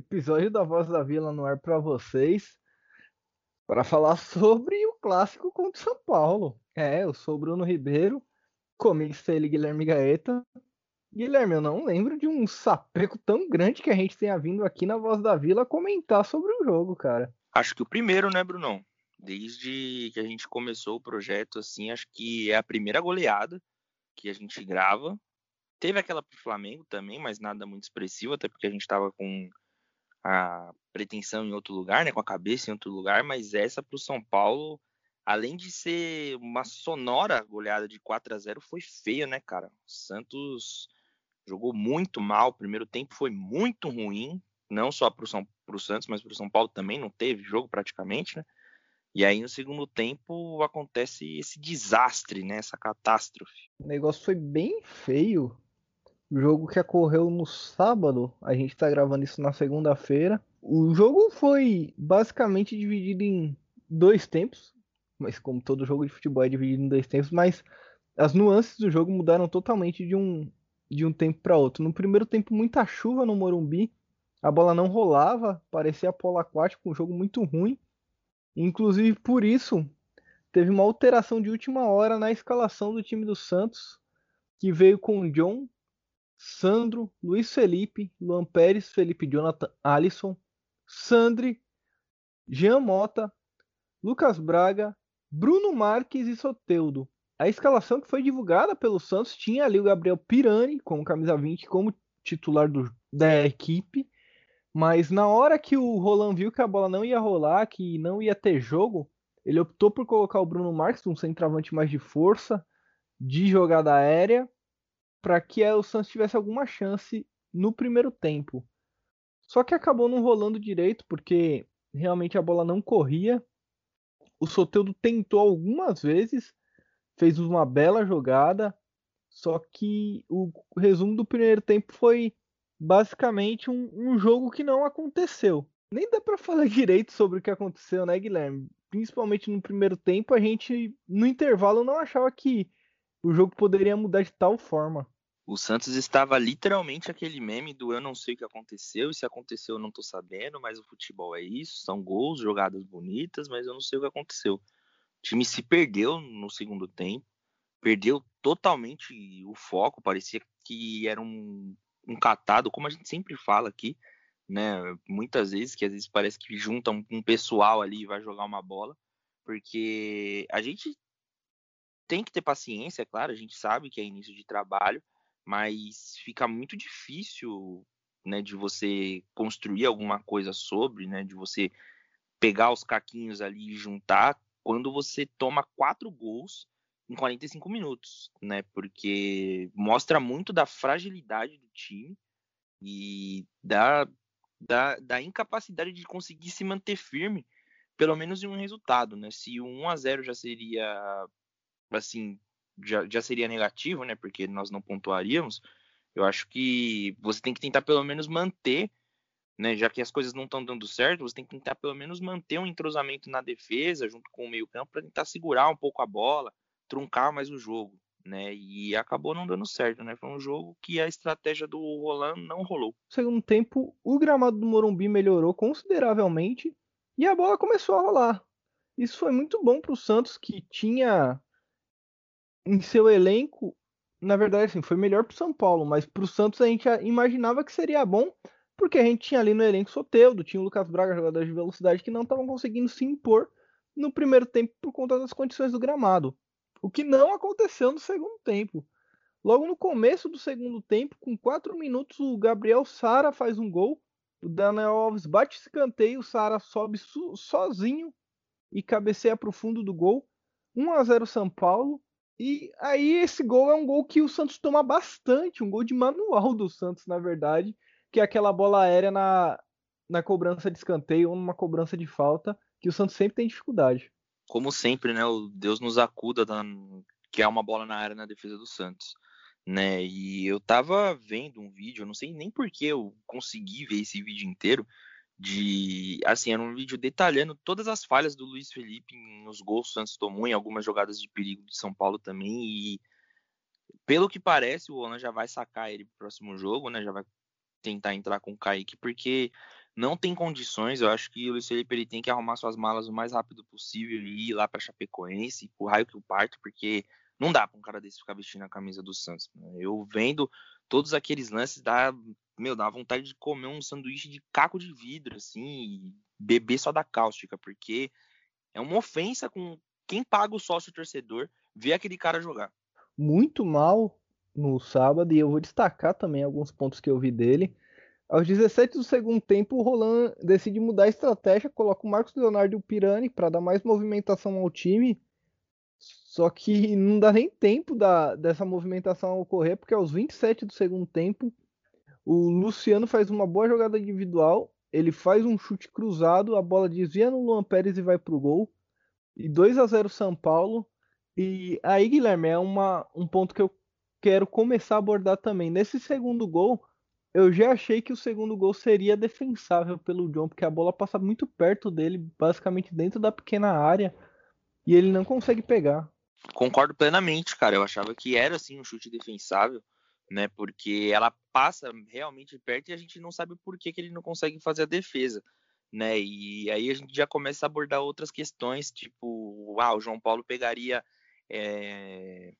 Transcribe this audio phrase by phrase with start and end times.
[0.00, 2.56] Episódio da Voz da Vila no ar para vocês
[3.66, 6.58] para falar sobre o clássico contra o São Paulo.
[6.74, 8.22] É, eu sou o Bruno Ribeiro,
[8.78, 10.42] comigo ele Guilherme Gaeta.
[11.12, 14.86] Guilherme, eu não lembro de um sapeco tão grande que a gente tenha vindo aqui
[14.86, 17.32] na Voz da Vila comentar sobre o jogo, cara.
[17.52, 18.82] Acho que o primeiro, né, Brunão?
[19.18, 23.60] Desde que a gente começou o projeto, assim, acho que é a primeira goleada
[24.16, 25.14] que a gente grava.
[25.78, 29.50] Teve aquela pro Flamengo também, mas nada muito expressivo, até porque a gente estava com
[30.22, 33.98] a pretensão em outro lugar, né, com a cabeça em outro lugar, mas essa pro
[33.98, 34.80] São Paulo,
[35.24, 39.68] além de ser uma sonora goleada de 4 a 0, foi feia, né, cara?
[39.68, 40.88] O Santos
[41.46, 46.22] jogou muito mal, o primeiro tempo foi muito ruim, não só São pro Santos, mas
[46.22, 48.44] pro São Paulo também não teve jogo praticamente, né?
[49.12, 52.58] E aí no segundo tempo acontece esse desastre, né?
[52.58, 53.68] Essa catástrofe.
[53.80, 55.56] O negócio foi bem feio.
[56.30, 60.40] O jogo que ocorreu no sábado, a gente tá gravando isso na segunda-feira.
[60.62, 63.56] O jogo foi basicamente dividido em
[63.88, 64.72] dois tempos,
[65.18, 67.64] mas como todo jogo de futebol é dividido em dois tempos, mas
[68.16, 70.48] as nuances do jogo mudaram totalmente de um,
[70.88, 71.82] de um tempo para outro.
[71.82, 73.92] No primeiro tempo, muita chuva no Morumbi,
[74.40, 77.76] a bola não rolava, parecia polo aquático, um jogo muito ruim.
[78.54, 79.84] Inclusive por isso
[80.52, 83.98] teve uma alteração de última hora na escalação do time do Santos,
[84.58, 85.68] que veio com John,
[86.42, 90.36] Sandro, Luiz Felipe, Luan Pérez, Felipe Jonathan, Alisson,
[90.86, 91.60] Sandri,
[92.48, 93.32] Jean Mota,
[94.02, 94.96] Lucas Braga,
[95.30, 97.08] Bruno Marques e Soteudo.
[97.38, 101.66] A escalação que foi divulgada pelo Santos tinha ali o Gabriel Pirani como camisa 20
[101.66, 104.08] como titular do, da equipe
[104.72, 108.22] mas na hora que o Roland viu que a bola não ia rolar, que não
[108.22, 109.10] ia ter jogo,
[109.44, 112.64] ele optou por colocar o Bruno Marques, um centroavante mais de força,
[113.18, 114.48] de jogada aérea,
[115.20, 118.66] para que o Santos tivesse alguma chance no primeiro tempo.
[119.46, 123.44] Só que acabou não rolando direito, porque realmente a bola não corria.
[124.38, 126.54] O Soteudo tentou algumas vezes,
[127.18, 128.74] fez uma bela jogada,
[129.28, 132.34] só que o resumo do primeiro tempo foi
[132.78, 135.68] basicamente um, um jogo que não aconteceu.
[135.92, 138.68] Nem dá para falar direito sobre o que aconteceu, né, Guilherme?
[138.88, 142.70] Principalmente no primeiro tempo, a gente no intervalo não achava que
[143.22, 145.06] o jogo poderia mudar de tal forma.
[145.46, 149.26] O Santos estava literalmente aquele meme do eu não sei o que aconteceu, e se
[149.26, 153.66] aconteceu eu não tô sabendo, mas o futebol é isso, são gols, jogadas bonitas, mas
[153.66, 154.54] eu não sei o que aconteceu.
[154.54, 154.60] O
[155.22, 157.26] time se perdeu no segundo tempo,
[157.80, 161.74] perdeu totalmente o foco, parecia que era um
[162.06, 163.96] um catado, como a gente sempre fala aqui,
[164.48, 164.80] né?
[165.08, 168.44] Muitas vezes, que às vezes parece que junta um, um pessoal ali e vai jogar
[168.44, 168.96] uma bola,
[169.44, 170.96] porque a gente
[172.10, 175.00] tem que ter paciência, é claro, a gente sabe que é início de trabalho,
[175.44, 177.86] mas fica muito difícil,
[178.26, 181.70] né, de você construir alguma coisa sobre, né, de você
[182.40, 186.66] pegar os caquinhos ali e juntar quando você toma quatro gols
[187.08, 188.62] em 45 minutos, né?
[188.72, 192.16] Porque mostra muito da fragilidade do time
[192.82, 194.06] e da,
[194.60, 197.46] da, da incapacidade de conseguir se manter firme,
[197.96, 199.30] pelo menos em um resultado, né?
[199.30, 201.26] Se o 1 a 0 já seria
[201.98, 202.38] assim,
[202.84, 204.14] já, já seria negativo, né?
[204.14, 205.60] Porque nós não pontuaríamos.
[206.14, 208.90] Eu acho que você tem que tentar pelo menos manter,
[209.58, 209.76] né?
[209.76, 212.58] Já que as coisas não estão dando certo, você tem que tentar pelo menos manter
[212.58, 216.52] um entrosamento na defesa junto com o meio-campo para tentar segurar um pouco a bola,
[216.88, 218.54] truncar mais o jogo, né?
[218.54, 220.16] E acabou não dando certo, né?
[220.16, 222.94] Foi um jogo que a estratégia do Roland não rolou.
[223.08, 226.74] Segundo tempo, o gramado do Morumbi melhorou consideravelmente
[227.16, 228.44] e a bola começou a rolar.
[228.96, 231.40] Isso foi muito bom para o Santos, que tinha
[232.66, 233.76] em seu elenco,
[234.20, 236.88] na verdade, assim, foi melhor para o São Paulo, mas para o Santos a gente
[237.02, 238.32] imaginava que seria bom,
[238.76, 242.02] porque a gente tinha ali no elenco Soteudo, tinha o Lucas Braga, jogador de velocidade,
[242.02, 243.50] que não estavam conseguindo se impor
[243.96, 246.36] no primeiro tempo por conta das condições do gramado.
[246.82, 248.86] O que não aconteceu no segundo tempo.
[249.44, 254.00] Logo no começo do segundo tempo, com 4 minutos, o Gabriel Sara faz um gol.
[254.40, 258.12] O Daniel Alves bate esse canteio, o Sara sobe so sozinho
[258.72, 260.26] e cabeceia para o fundo do gol.
[260.74, 262.00] 1 a 0 São Paulo.
[262.40, 265.92] E aí esse gol é um gol que o Santos toma bastante, um gol de
[265.92, 267.76] manual do Santos, na verdade,
[268.10, 269.60] que é aquela bola aérea na,
[270.08, 274.10] na cobrança de escanteio ou numa cobrança de falta, que o Santos sempre tem dificuldade
[274.50, 276.64] como sempre, né, o Deus nos acuda, da,
[277.30, 279.14] que é uma bola na área na defesa do Santos.
[279.64, 280.04] Né?
[280.04, 284.20] E eu tava vendo um vídeo, não sei nem por que eu consegui ver esse
[284.20, 284.84] vídeo inteiro,
[285.40, 289.92] de assim, era um vídeo detalhando todas as falhas do Luiz Felipe nos gols que
[289.92, 293.00] o Santos tomou, em algumas jogadas de perigo de São Paulo também, e
[294.04, 297.02] pelo que parece, o Holland já vai sacar ele pro próximo jogo, né?
[297.02, 297.24] Já vai
[297.80, 299.50] tentar entrar com o Kaique, porque
[299.96, 301.00] não tem condições.
[301.00, 303.64] Eu acho que o Luiz Felipe ele tem que arrumar suas malas o mais rápido
[303.64, 307.02] possível e ir lá para Chapecoense, o raio que o parto, porque
[307.38, 309.48] não dá para um cara desse ficar vestindo a camisa do Santos.
[309.54, 309.76] Né?
[309.78, 310.50] Eu vendo
[310.90, 312.12] todos aqueles lances, dá,
[312.58, 316.90] meu, dá vontade de comer um sanduíche de caco de vidro, assim, e beber só
[316.90, 318.10] da cáustica, porque
[318.74, 322.72] é uma ofensa com quem paga o sócio torcedor ver aquele cara jogar.
[323.16, 324.18] Muito mal
[324.54, 327.74] no sábado, e eu vou destacar também alguns pontos que eu vi dele.
[328.28, 332.74] Aos 17 do segundo tempo, o Roland decide mudar a estratégia, coloca o Marcos Leonardo
[332.74, 335.20] e o Pirani para dar mais movimentação ao time.
[336.00, 341.06] Só que não dá nem tempo da, dessa movimentação ocorrer, porque aos 27 do segundo
[341.06, 341.52] tempo,
[342.24, 347.30] o Luciano faz uma boa jogada individual, ele faz um chute cruzado, a bola desvia
[347.30, 348.72] no Luan Pérez e vai para o gol.
[349.36, 350.86] E 2 a 0 São Paulo.
[351.36, 353.70] E aí, Guilherme, é uma, um ponto que eu
[354.20, 355.70] quero começar a abordar também.
[355.70, 356.82] Nesse segundo gol,
[357.32, 361.18] eu já achei que o segundo gol seria defensável pelo John, porque a bola passa
[361.18, 364.14] muito perto dele, basicamente dentro da pequena área,
[364.86, 366.08] e ele não consegue pegar.
[366.54, 367.76] Concordo plenamente, cara.
[367.76, 369.82] Eu achava que era assim um chute defensável,
[370.30, 370.48] né?
[370.48, 374.22] Porque ela passa realmente perto e a gente não sabe por que, que ele não
[374.22, 375.42] consegue fazer a defesa,
[375.92, 376.18] né?
[376.18, 380.42] E aí a gente já começa a abordar outras questões, tipo, ah, o João Paulo
[380.42, 381.04] pegaria
[381.48, 382.52] é,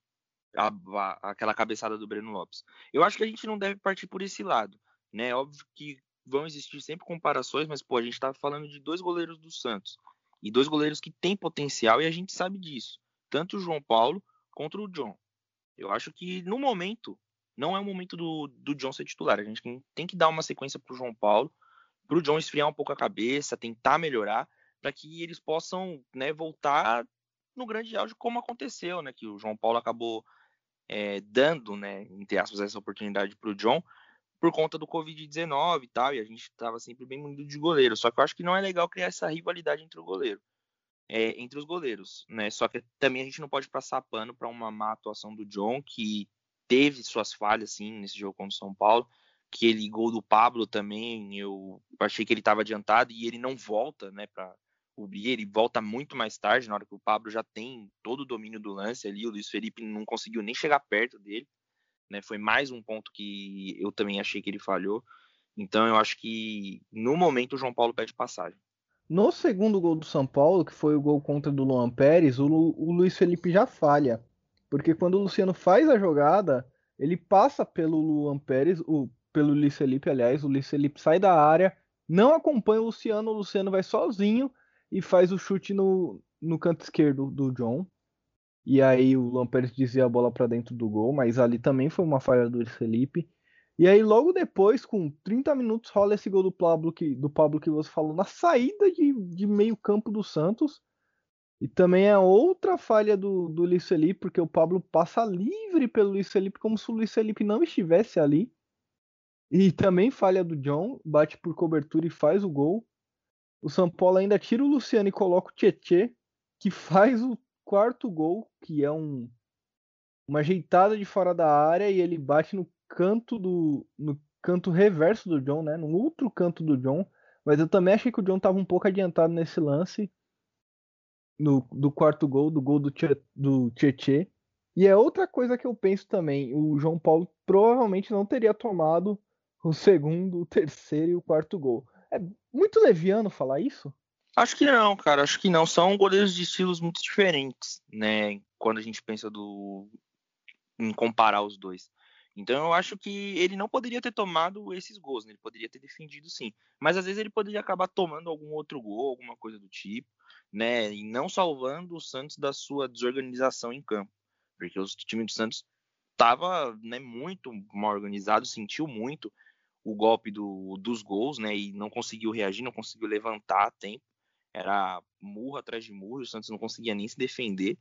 [0.56, 2.64] a, a, aquela cabeçada do Breno Lopes.
[2.92, 4.78] Eu acho que a gente não deve partir por esse lado,
[5.12, 5.34] né?
[5.34, 9.38] Óbvio que vão existir sempre comparações, mas pô, a gente tá falando de dois goleiros
[9.38, 9.96] do Santos
[10.42, 12.98] e dois goleiros que têm potencial e a gente sabe disso,
[13.28, 14.22] tanto o João Paulo
[14.52, 15.16] contra o John.
[15.76, 17.18] Eu acho que no momento
[17.56, 19.38] não é o momento do, do John ser titular.
[19.38, 19.62] A gente
[19.94, 21.52] tem que dar uma sequência pro João Paulo,
[22.08, 24.48] pro John esfriar um pouco a cabeça, tentar melhorar,
[24.80, 27.06] para que eles possam né, voltar
[27.54, 29.12] no grande auge como aconteceu, né?
[29.12, 30.24] Que o João Paulo acabou
[30.88, 33.82] é, dando, né, entre aspas, essa oportunidade para o John
[34.40, 37.96] por conta do Covid-19 e tal, e a gente estava sempre bem munido de goleiro.
[37.96, 40.40] Só que eu acho que não é legal criar essa rivalidade entre o goleiro,
[41.08, 42.50] é, entre os goleiros, né?
[42.50, 45.82] Só que também a gente não pode passar pano para uma má atuação do John,
[45.82, 46.26] que
[46.66, 49.06] teve suas falhas, sim, nesse jogo contra o São Paulo.
[49.52, 53.56] Que ele gol do Pablo também, eu achei que ele estava adiantado e ele não
[53.56, 54.54] volta, né, para
[54.94, 58.24] cobrir, ele volta muito mais tarde, na hora que o Pablo já tem todo o
[58.24, 61.48] domínio do lance ali, o Luiz Felipe não conseguiu nem chegar perto dele,
[62.10, 62.20] né?
[62.22, 65.02] Foi mais um ponto que eu também achei que ele falhou.
[65.56, 68.58] Então eu acho que no momento o João Paulo pede passagem.
[69.08, 72.46] No segundo gol do São Paulo, que foi o gol contra do Luan Pérez, o,
[72.46, 74.24] Lu, o Luiz Felipe já falha.
[74.68, 76.64] Porque quando o Luciano faz a jogada,
[76.98, 81.34] ele passa pelo Luan Pérez, o, pelo Luiz Felipe, aliás, o Luiz Felipe sai da
[81.34, 81.76] área,
[82.08, 84.50] não acompanha o Luciano, o Luciano vai sozinho
[84.92, 87.86] e faz o chute no, no canto esquerdo do John.
[88.64, 92.04] E aí o Lampert dizia a bola para dentro do gol, mas ali também foi
[92.04, 93.28] uma falha do Felipe.
[93.78, 97.58] E aí logo depois, com 30 minutos, rola esse gol do Pablo que, do Pablo
[97.58, 100.82] que você falou na saída de, de meio campo do Santos.
[101.60, 106.10] E também é outra falha do, do Luiz Felipe, porque o Pablo passa livre pelo
[106.10, 108.52] Luiz Felipe, como se o Luiz Felipe não estivesse ali.
[109.50, 112.86] E também falha do John, bate por cobertura e faz o gol.
[113.62, 116.14] O São Paulo ainda tira o Luciano e coloca o Tietê,
[116.58, 117.36] que faz o
[117.70, 119.30] quarto gol, que é um,
[120.26, 125.28] uma ajeitada de fora da área e ele bate no canto do no canto reverso
[125.28, 125.76] do John, né?
[125.76, 127.06] No outro canto do John.
[127.44, 130.10] Mas eu também achei que o John estava um pouco adiantado nesse lance
[131.38, 134.28] no, do quarto gol, do gol do, Tche, do Tietê.
[134.74, 139.16] E é outra coisa que eu penso também, o João Paulo provavelmente não teria tomado
[139.62, 141.86] o segundo, o terceiro e o quarto gol.
[142.12, 142.18] É
[142.52, 143.94] muito leviano falar isso?
[144.36, 145.22] Acho que não, cara.
[145.22, 145.66] Acho que não.
[145.66, 148.40] São goleiros de estilos muito diferentes, né?
[148.58, 149.88] Quando a gente pensa do
[150.78, 151.90] em comparar os dois.
[152.34, 155.32] Então eu acho que ele não poderia ter tomado esses gols, né?
[155.32, 159.10] ele poderia ter defendido sim, mas às vezes ele poderia acabar tomando algum outro gol,
[159.10, 160.08] alguma coisa do tipo,
[160.52, 160.92] né?
[160.92, 164.10] E não salvando o Santos da sua desorganização em campo,
[164.58, 165.64] porque o time do Santos
[166.12, 169.32] estava né, muito mal organizado, sentiu muito,
[169.82, 171.56] o golpe do, dos gols, né?
[171.56, 174.04] E não conseguiu reagir, não conseguiu levantar a tempo.
[174.52, 177.78] Era murro atrás de murro, o Santos não conseguia nem se defender,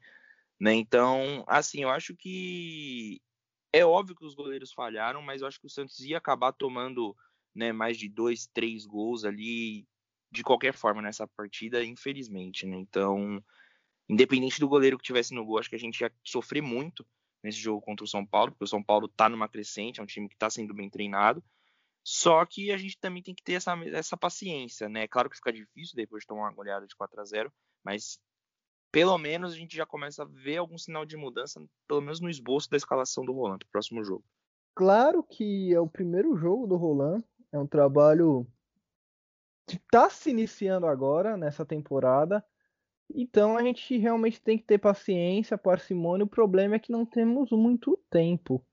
[0.60, 0.74] né?
[0.74, 3.22] Então, assim, eu acho que
[3.74, 7.16] é óbvio que os goleiros falharam, mas eu acho que o Santos ia acabar tomando
[7.56, 9.88] né, mais de dois, três gols ali
[10.32, 12.78] de qualquer forma nessa partida, infelizmente, né?
[12.78, 13.44] Então,
[14.08, 17.06] independente do goleiro que tivesse no gol, acho que a gente ia sofrer muito
[17.44, 20.08] nesse jogo contra o São Paulo, porque o São Paulo tá numa crescente, é um
[20.08, 21.44] time que tá sendo bem treinado.
[22.04, 25.08] Só que a gente também tem que ter essa, essa paciência, né?
[25.08, 27.54] Claro que fica difícil depois de tomar uma goleada de 4 a 0
[27.84, 28.20] mas
[28.92, 32.30] pelo menos a gente já começa a ver algum sinal de mudança, pelo menos no
[32.30, 34.24] esboço da escalação do Roland para próximo jogo.
[34.76, 38.48] Claro que é o primeiro jogo do Roland, é um trabalho
[39.68, 42.44] que está se iniciando agora nessa temporada.
[43.14, 46.26] Então a gente realmente tem que ter paciência, parcimônia.
[46.26, 48.64] O problema é que não temos muito tempo.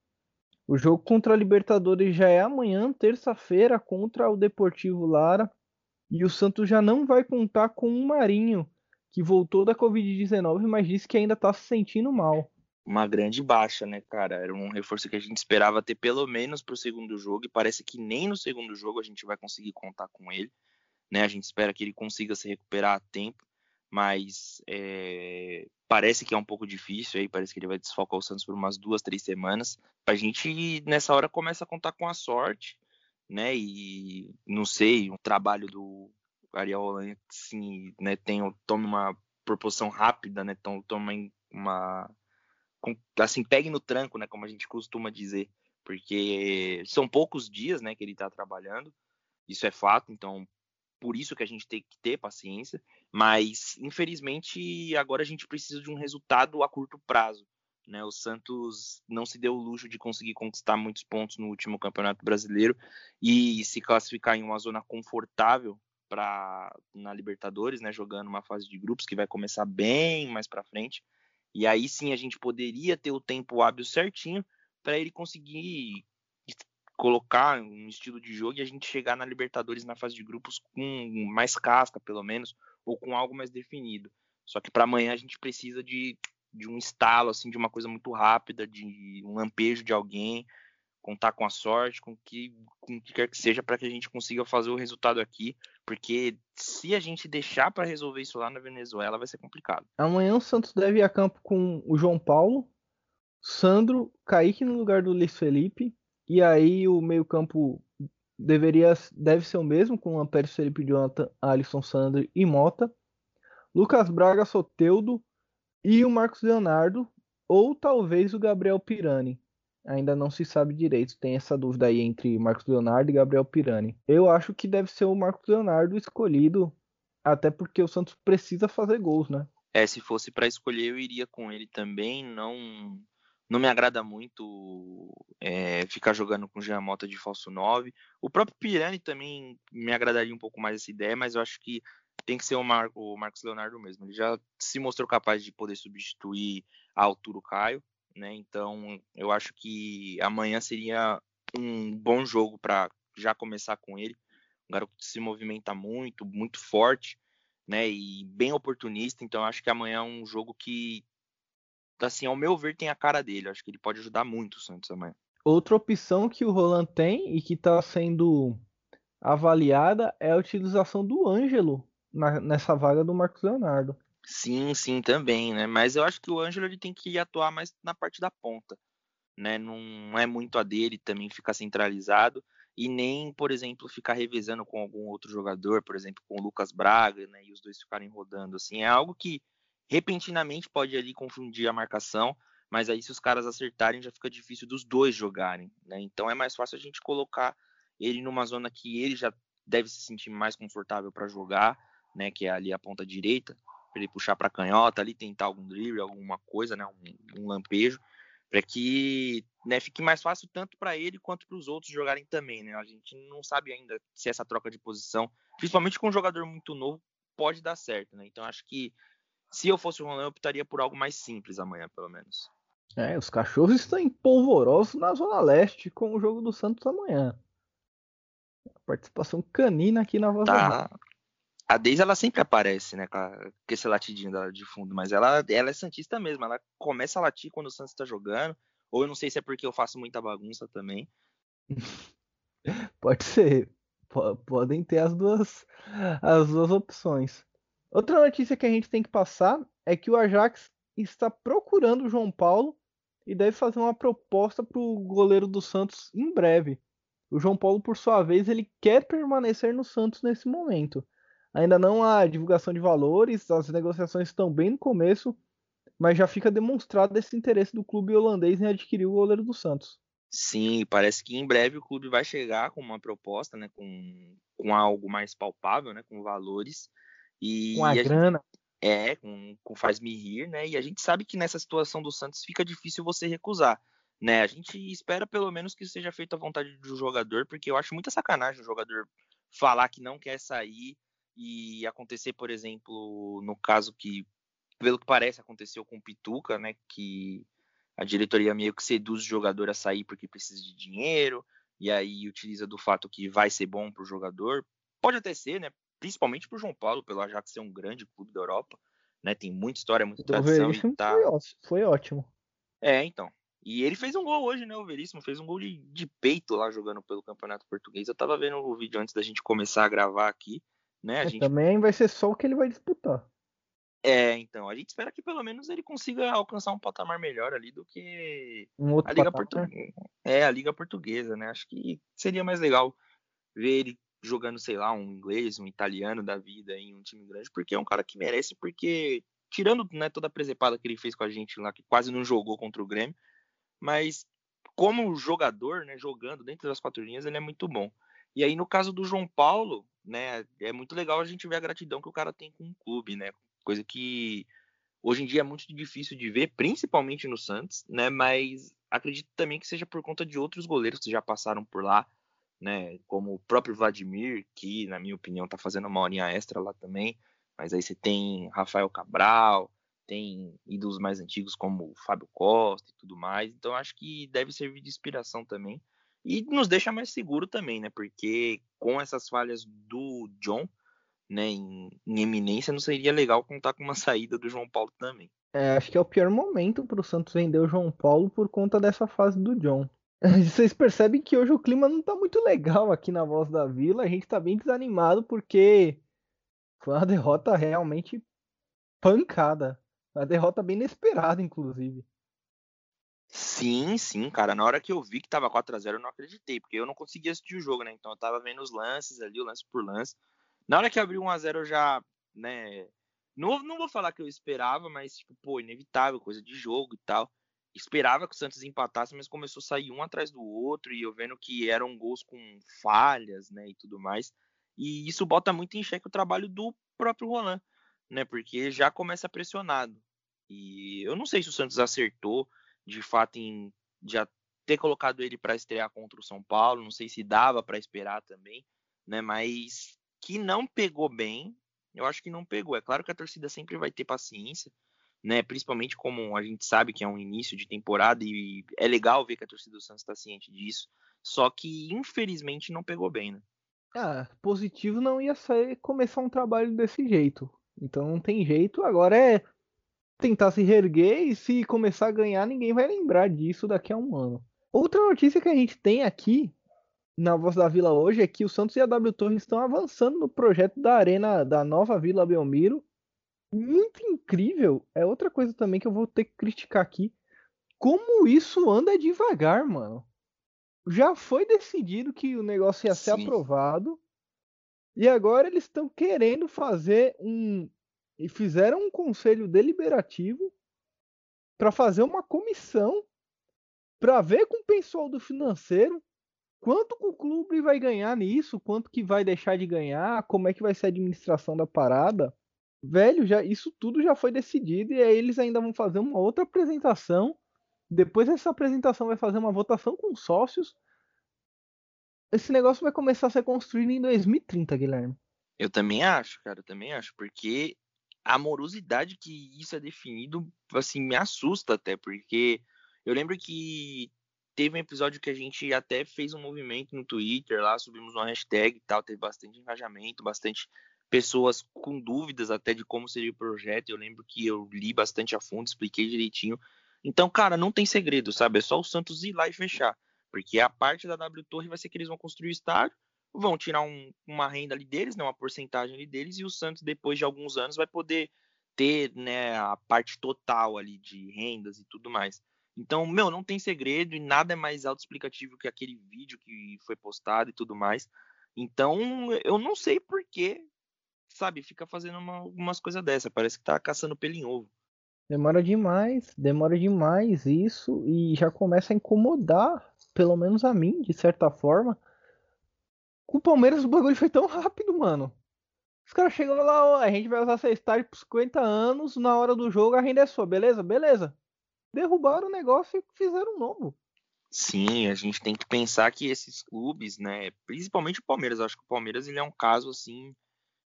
[0.68, 5.48] O jogo contra a Libertadores já é amanhã, terça-feira, contra o Deportivo Lara.
[6.10, 8.68] E o Santos já não vai contar com o Marinho,
[9.12, 12.50] que voltou da Covid-19, mas disse que ainda está se sentindo mal.
[12.84, 14.36] Uma grande baixa, né, cara?
[14.36, 17.48] Era um reforço que a gente esperava ter pelo menos para o segundo jogo, e
[17.48, 20.50] parece que nem no segundo jogo a gente vai conseguir contar com ele.
[21.10, 21.22] Né?
[21.22, 23.45] A gente espera que ele consiga se recuperar a tempo,
[23.96, 28.22] mas é, parece que é um pouco difícil aí, parece que ele vai desfocar o
[28.22, 29.78] Santos por umas duas, três semanas.
[30.06, 32.76] A gente nessa hora começa a contar com a sorte,
[33.26, 33.56] né?
[33.56, 36.10] E não sei, o trabalho do
[36.52, 40.54] Ariel Roland, sim, né, tem tome uma proporção rápida, né?
[40.60, 41.12] Então toma
[41.50, 42.10] uma
[43.18, 45.48] assim, pegue no tranco, né, como a gente costuma dizer,
[45.82, 48.92] porque são poucos dias, né, que ele está trabalhando.
[49.48, 50.46] Isso é fato, então
[51.00, 55.80] por isso que a gente tem que ter paciência, mas infelizmente agora a gente precisa
[55.80, 57.46] de um resultado a curto prazo.
[57.86, 58.02] Né?
[58.02, 62.24] O Santos não se deu o luxo de conseguir conquistar muitos pontos no último Campeonato
[62.24, 62.76] Brasileiro
[63.22, 68.78] e se classificar em uma zona confortável para na Libertadores, né, jogando uma fase de
[68.78, 71.02] grupos que vai começar bem mais para frente.
[71.54, 74.44] E aí sim a gente poderia ter o tempo hábil certinho
[74.82, 76.04] para ele conseguir
[76.96, 80.58] colocar um estilo de jogo e a gente chegar na Libertadores na fase de grupos
[80.58, 84.10] com mais casca, pelo menos, ou com algo mais definido.
[84.46, 86.16] Só que para amanhã a gente precisa de,
[86.52, 90.46] de um estalo, assim, de uma coisa muito rápida, de um lampejo de alguém,
[91.02, 94.10] contar com a sorte, com que, com que quer que seja, para que a gente
[94.10, 98.58] consiga fazer o resultado aqui, porque se a gente deixar para resolver isso lá na
[98.58, 99.86] Venezuela, vai ser complicado.
[99.98, 102.68] Amanhã o Santos deve ir a campo com o João Paulo,
[103.40, 105.94] Sandro, Kaique no lugar do Luiz Felipe,
[106.28, 107.82] e aí o meio-campo
[108.38, 112.92] deveria deve ser o mesmo com Ampere Felipe Jonathan, Alisson Sandro e Mota.
[113.74, 115.22] Lucas Braga, Soteudo
[115.84, 117.06] e o Marcos Leonardo
[117.48, 119.38] ou talvez o Gabriel Pirani.
[119.86, 123.96] Ainda não se sabe direito, tem essa dúvida aí entre Marcos Leonardo e Gabriel Pirani.
[124.08, 126.72] Eu acho que deve ser o Marcos Leonardo escolhido,
[127.22, 129.46] até porque o Santos precisa fazer gols, né?
[129.72, 132.98] É, se fosse para escolher eu iria com ele também, não
[133.48, 137.94] não me agrada muito é, ficar jogando com Jean Mota de falso 9.
[138.20, 141.80] O próprio Pirani também me agradaria um pouco mais essa ideia, mas eu acho que
[142.24, 144.04] tem que ser o, Mar o Marcos Leonardo mesmo.
[144.04, 147.82] Ele já se mostrou capaz de poder substituir a altura o Caio,
[148.16, 148.34] né?
[148.34, 151.20] Então eu acho que amanhã seria
[151.56, 154.16] um bom jogo para já começar com ele.
[154.68, 157.16] Um garoto se movimenta muito, muito forte,
[157.66, 157.88] né?
[157.88, 159.24] E bem oportunista.
[159.24, 161.04] Então acho que amanhã é um jogo que
[162.00, 163.48] assim, ao meu ver, tem a cara dele.
[163.48, 165.14] Acho que ele pode ajudar muito o Santos amanhã.
[165.44, 168.58] Outra opção que o Roland tem e que está sendo
[169.20, 173.96] avaliada é a utilização do Ângelo na, nessa vaga do Marcos Leonardo.
[174.24, 175.66] Sim, sim, também, né?
[175.66, 178.76] Mas eu acho que o Ângelo ele tem que atuar mais na parte da ponta,
[179.38, 179.56] né?
[179.56, 182.42] Não é muito a dele também ficar centralizado
[182.76, 186.72] e nem, por exemplo, ficar revezando com algum outro jogador, por exemplo, com o Lucas
[186.72, 187.44] Braga, né?
[187.44, 188.82] E os dois ficarem rodando assim.
[188.82, 189.40] É algo que
[189.88, 192.36] repentinamente pode ali confundir a marcação,
[192.70, 196.00] mas aí se os caras acertarem já fica difícil dos dois jogarem, né?
[196.00, 197.56] Então é mais fácil a gente colocar
[197.98, 199.32] ele numa zona que ele já
[199.66, 201.78] deve se sentir mais confortável para jogar,
[202.14, 202.30] né?
[202.30, 203.56] Que é ali a ponta direita,
[203.92, 206.84] para ele puxar para canhota, ali tentar algum drible, alguma coisa, né?
[206.86, 208.00] Um, um lampejo,
[208.50, 212.62] para que né, fique mais fácil tanto para ele quanto para os outros jogarem também,
[212.62, 212.74] né?
[212.74, 216.74] A gente não sabe ainda se essa troca de posição, principalmente com um jogador muito
[216.74, 217.02] novo,
[217.36, 218.26] pode dar certo, né?
[218.26, 218.92] Então acho que
[219.50, 222.50] se eu fosse o Roland, eu optaria por algo mais simples amanhã, pelo menos.
[222.96, 227.38] É, os cachorros estão em polvoroso na Zona Leste com o jogo do Santos amanhã.
[228.86, 230.88] Participação canina aqui na voz tá.
[231.68, 233.18] A Deise, ela sempre aparece, né, com,
[233.68, 237.50] esse latidinho dela de fundo, mas ela, ela é santista mesmo, ela começa a latir
[237.50, 238.56] quando o Santos tá jogando,
[238.90, 241.08] ou eu não sei se é porque eu faço muita bagunça também.
[243.00, 243.68] Pode ser,
[244.46, 245.66] podem ter as duas,
[246.22, 247.44] as duas opções.
[247.96, 252.10] Outra notícia que a gente tem que passar é que o Ajax está procurando o
[252.10, 252.76] João Paulo
[253.26, 256.78] e deve fazer uma proposta para o goleiro do Santos em breve.
[257.30, 261.02] O João Paulo, por sua vez, ele quer permanecer no Santos nesse momento.
[261.54, 265.34] Ainda não há divulgação de valores, as negociações estão bem no começo,
[265.98, 269.98] mas já fica demonstrado esse interesse do clube holandês em adquirir o goleiro do Santos.
[270.30, 274.74] Sim, parece que em breve o clube vai chegar com uma proposta, né, com, com
[274.74, 276.90] algo mais palpável, né, com valores.
[277.40, 278.38] E com a, a grana.
[278.38, 280.66] Gente, É, com, com faz-me rir, né?
[280.66, 283.80] E a gente sabe que nessa situação do Santos fica difícil você recusar,
[284.20, 284.42] né?
[284.42, 287.94] A gente espera pelo menos que seja feito à vontade do jogador, porque eu acho
[287.94, 289.08] muita sacanagem o jogador
[289.50, 290.96] falar que não quer sair
[291.36, 294.26] e acontecer, por exemplo, no caso que,
[294.78, 296.74] pelo que parece, aconteceu com o Pituca, né?
[296.88, 297.46] Que
[297.96, 301.44] a diretoria meio que seduz o jogador a sair porque precisa de dinheiro,
[301.80, 304.64] e aí utiliza do fato que vai ser bom para o jogador.
[305.00, 305.70] Pode até ser, né?
[305.98, 308.78] Principalmente para o João Paulo, pelo Ajax ser um grande clube da Europa,
[309.22, 309.34] né?
[309.34, 310.70] Tem muita história, muita tradição.
[310.70, 311.14] E tá...
[311.64, 312.24] foi, ótimo.
[312.80, 313.30] É, então.
[313.64, 314.76] E ele fez um gol hoje, né?
[314.76, 318.06] O Veríssimo fez um gol de, de peito lá jogando pelo Campeonato Português.
[318.06, 320.62] Eu tava vendo o vídeo antes da gente começar a gravar aqui,
[321.02, 321.20] né?
[321.20, 321.40] A é, gente...
[321.40, 323.28] Também vai ser só o que ele vai disputar.
[324.04, 327.72] É, então, a gente espera que pelo menos ele consiga alcançar um patamar melhor ali
[327.72, 330.10] do que um outro a Liga Portuguesa.
[330.24, 331.50] É, a Liga Portuguesa, né?
[331.50, 332.96] Acho que seria mais legal
[333.52, 337.50] ver ele jogando, sei lá, um inglês, um italiano da vida em um time grande,
[337.50, 341.14] porque é um cara que merece, porque tirando né, toda a presepada que ele fez
[341.14, 343.14] com a gente lá, que quase não jogou contra o Grêmio,
[343.80, 344.26] mas
[344.74, 347.90] como jogador, né, jogando dentro das quatro linhas, ele é muito bom.
[348.34, 351.60] E aí, no caso do João Paulo, né, é muito legal a gente ver a
[351.60, 353.30] gratidão que o cara tem com o clube, né,
[353.64, 354.46] coisa que
[355.02, 358.10] hoje em dia é muito difícil de ver, principalmente no Santos, né?
[358.10, 362.06] Mas acredito também que seja por conta de outros goleiros que já passaram por lá,
[362.60, 362.98] né?
[363.06, 367.18] Como o próprio Vladimir, que na minha opinião tá fazendo uma horinha extra lá também.
[367.58, 369.70] Mas aí você tem Rafael Cabral,
[370.06, 373.52] tem ídolos mais antigos como Fábio Costa e tudo mais.
[373.52, 375.80] Então acho que deve servir de inspiração também.
[376.24, 377.88] E nos deixa mais seguro também, né?
[377.90, 380.68] Porque com essas falhas do John,
[381.28, 385.30] né, em, em, eminência, não seria legal contar com uma saída do João Paulo também.
[385.52, 388.48] É, acho que é o pior momento para o Santos vender o João Paulo por
[388.48, 389.88] conta dessa fase do John.
[390.22, 394.04] Vocês percebem que hoje o clima não está muito legal aqui na Voz da Vila.
[394.04, 396.00] A gente está bem desanimado porque
[396.82, 398.22] foi uma derrota realmente
[399.00, 399.78] pancada.
[400.14, 402.04] Uma derrota bem inesperada, inclusive.
[403.28, 404.54] Sim, sim, cara.
[404.54, 406.86] Na hora que eu vi que tava 4 a 0 eu não acreditei, porque eu
[406.86, 407.92] não conseguia assistir o jogo, né?
[407.92, 410.14] Então eu tava vendo os lances ali, o lance por lance.
[410.66, 412.02] Na hora que abriu 1x0 eu já,
[412.34, 412.88] né.
[413.36, 416.98] Não, não vou falar que eu esperava, mas, tipo, pô, inevitável, coisa de jogo e
[417.04, 417.30] tal.
[417.76, 421.12] Esperava que o Santos empatasse, mas começou a sair um atrás do outro, e eu
[421.12, 424.32] vendo que eram gols com falhas, né, e tudo mais.
[424.78, 427.60] E isso bota muito em xeque o trabalho do próprio Roland,
[428.08, 430.02] né, porque já começa pressionado.
[430.48, 432.48] E eu não sei se o Santos acertou,
[432.86, 433.70] de fato, em
[434.02, 434.26] já
[434.64, 438.22] ter colocado ele para estrear contra o São Paulo, não sei se dava para esperar
[438.22, 438.64] também,
[439.06, 441.54] né, mas que não pegou bem,
[441.94, 442.74] eu acho que não pegou.
[442.74, 444.72] É claro que a torcida sempre vai ter paciência,
[445.26, 445.42] né?
[445.42, 449.36] Principalmente como a gente sabe que é um início de temporada e é legal ver
[449.36, 450.88] que a torcida do Santos está ciente disso.
[451.20, 453.42] Só que infelizmente não pegou bem, né?
[453.96, 457.50] Ah, positivo não ia ser começar um trabalho desse jeito.
[457.82, 458.84] Então não tem jeito.
[458.84, 459.42] Agora é
[460.18, 464.14] tentar se reerguer e se começar a ganhar, ninguém vai lembrar disso daqui a um
[464.16, 464.44] ano.
[464.72, 466.54] Outra notícia que a gente tem aqui
[467.18, 470.20] na Voz da Vila hoje é que o Santos e a W Torre estão avançando
[470.20, 472.84] no projeto da arena da nova Vila Belmiro.
[473.56, 474.86] Muito incrível.
[474.94, 477.12] É outra coisa também que eu vou ter que criticar aqui.
[477.78, 480.06] Como isso anda devagar, mano.
[480.88, 483.22] Já foi decidido que o negócio ia ser Sim.
[483.22, 484.00] aprovado.
[484.96, 487.68] E agora eles estão querendo fazer um.
[488.18, 490.52] E fizeram um conselho deliberativo
[491.58, 493.04] para fazer uma comissão
[493.98, 496.02] para ver com o pessoal do financeiro
[496.60, 500.62] quanto o clube vai ganhar nisso, quanto que vai deixar de ganhar, como é que
[500.62, 502.34] vai ser a administração da parada.
[502.82, 506.44] Velho, já isso tudo já foi decidido e aí eles ainda vão fazer uma outra
[506.44, 507.36] apresentação.
[507.90, 510.74] Depois dessa apresentação vai fazer uma votação com sócios.
[512.32, 515.16] Esse negócio vai começar a ser construído em 2030, Guilherme.
[515.58, 517.76] Eu também acho, cara, eu também acho, porque
[518.24, 522.60] a morosidade que isso é definido, assim, me assusta até, porque
[523.04, 524.10] eu lembro que
[524.56, 528.26] teve um episódio que a gente até fez um movimento no Twitter lá, subimos uma
[528.26, 530.68] hashtag e tal, teve bastante engajamento, bastante
[531.08, 533.90] pessoas com dúvidas até de como seria o projeto.
[533.90, 536.58] Eu lembro que eu li bastante a fundo, expliquei direitinho.
[537.04, 538.58] Então, cara, não tem segredo, sabe?
[538.58, 539.96] É só o Santos ir lá e fechar.
[540.30, 542.96] Porque a parte da W Torre vai ser que eles vão construir o estádio,
[543.32, 546.82] vão tirar um, uma renda ali deles, né, uma porcentagem ali deles, e o Santos,
[546.82, 548.30] depois de alguns anos, vai poder
[548.74, 552.42] ter né, a parte total ali de rendas e tudo mais.
[552.76, 556.94] Então, meu, não tem segredo e nada é mais autoexplicativo que aquele vídeo que foi
[556.94, 558.08] postado e tudo mais.
[558.54, 560.60] Então, eu não sei por que,
[561.28, 563.30] sabe, fica fazendo uma, umas coisas dessa.
[563.30, 564.68] Parece que tá caçando pelo em ovo.
[565.28, 569.84] Demora demais, demora demais isso e já começa a incomodar,
[570.14, 571.98] pelo menos a mim, de certa forma.
[573.26, 575.32] Com o Palmeiras o bagulho foi tão rápido, mano.
[576.06, 579.36] Os caras chegam lá, ó, a gente vai usar seu estádio por 50 anos, na
[579.36, 580.80] hora do jogo a renda é sua, beleza?
[580.80, 581.36] Beleza.
[581.92, 583.98] Derrubaram o negócio e fizeram um novo.
[584.48, 588.84] Sim, a gente tem que pensar que esses clubes, né, principalmente o Palmeiras, acho que
[588.84, 590.32] o Palmeiras ele é um caso assim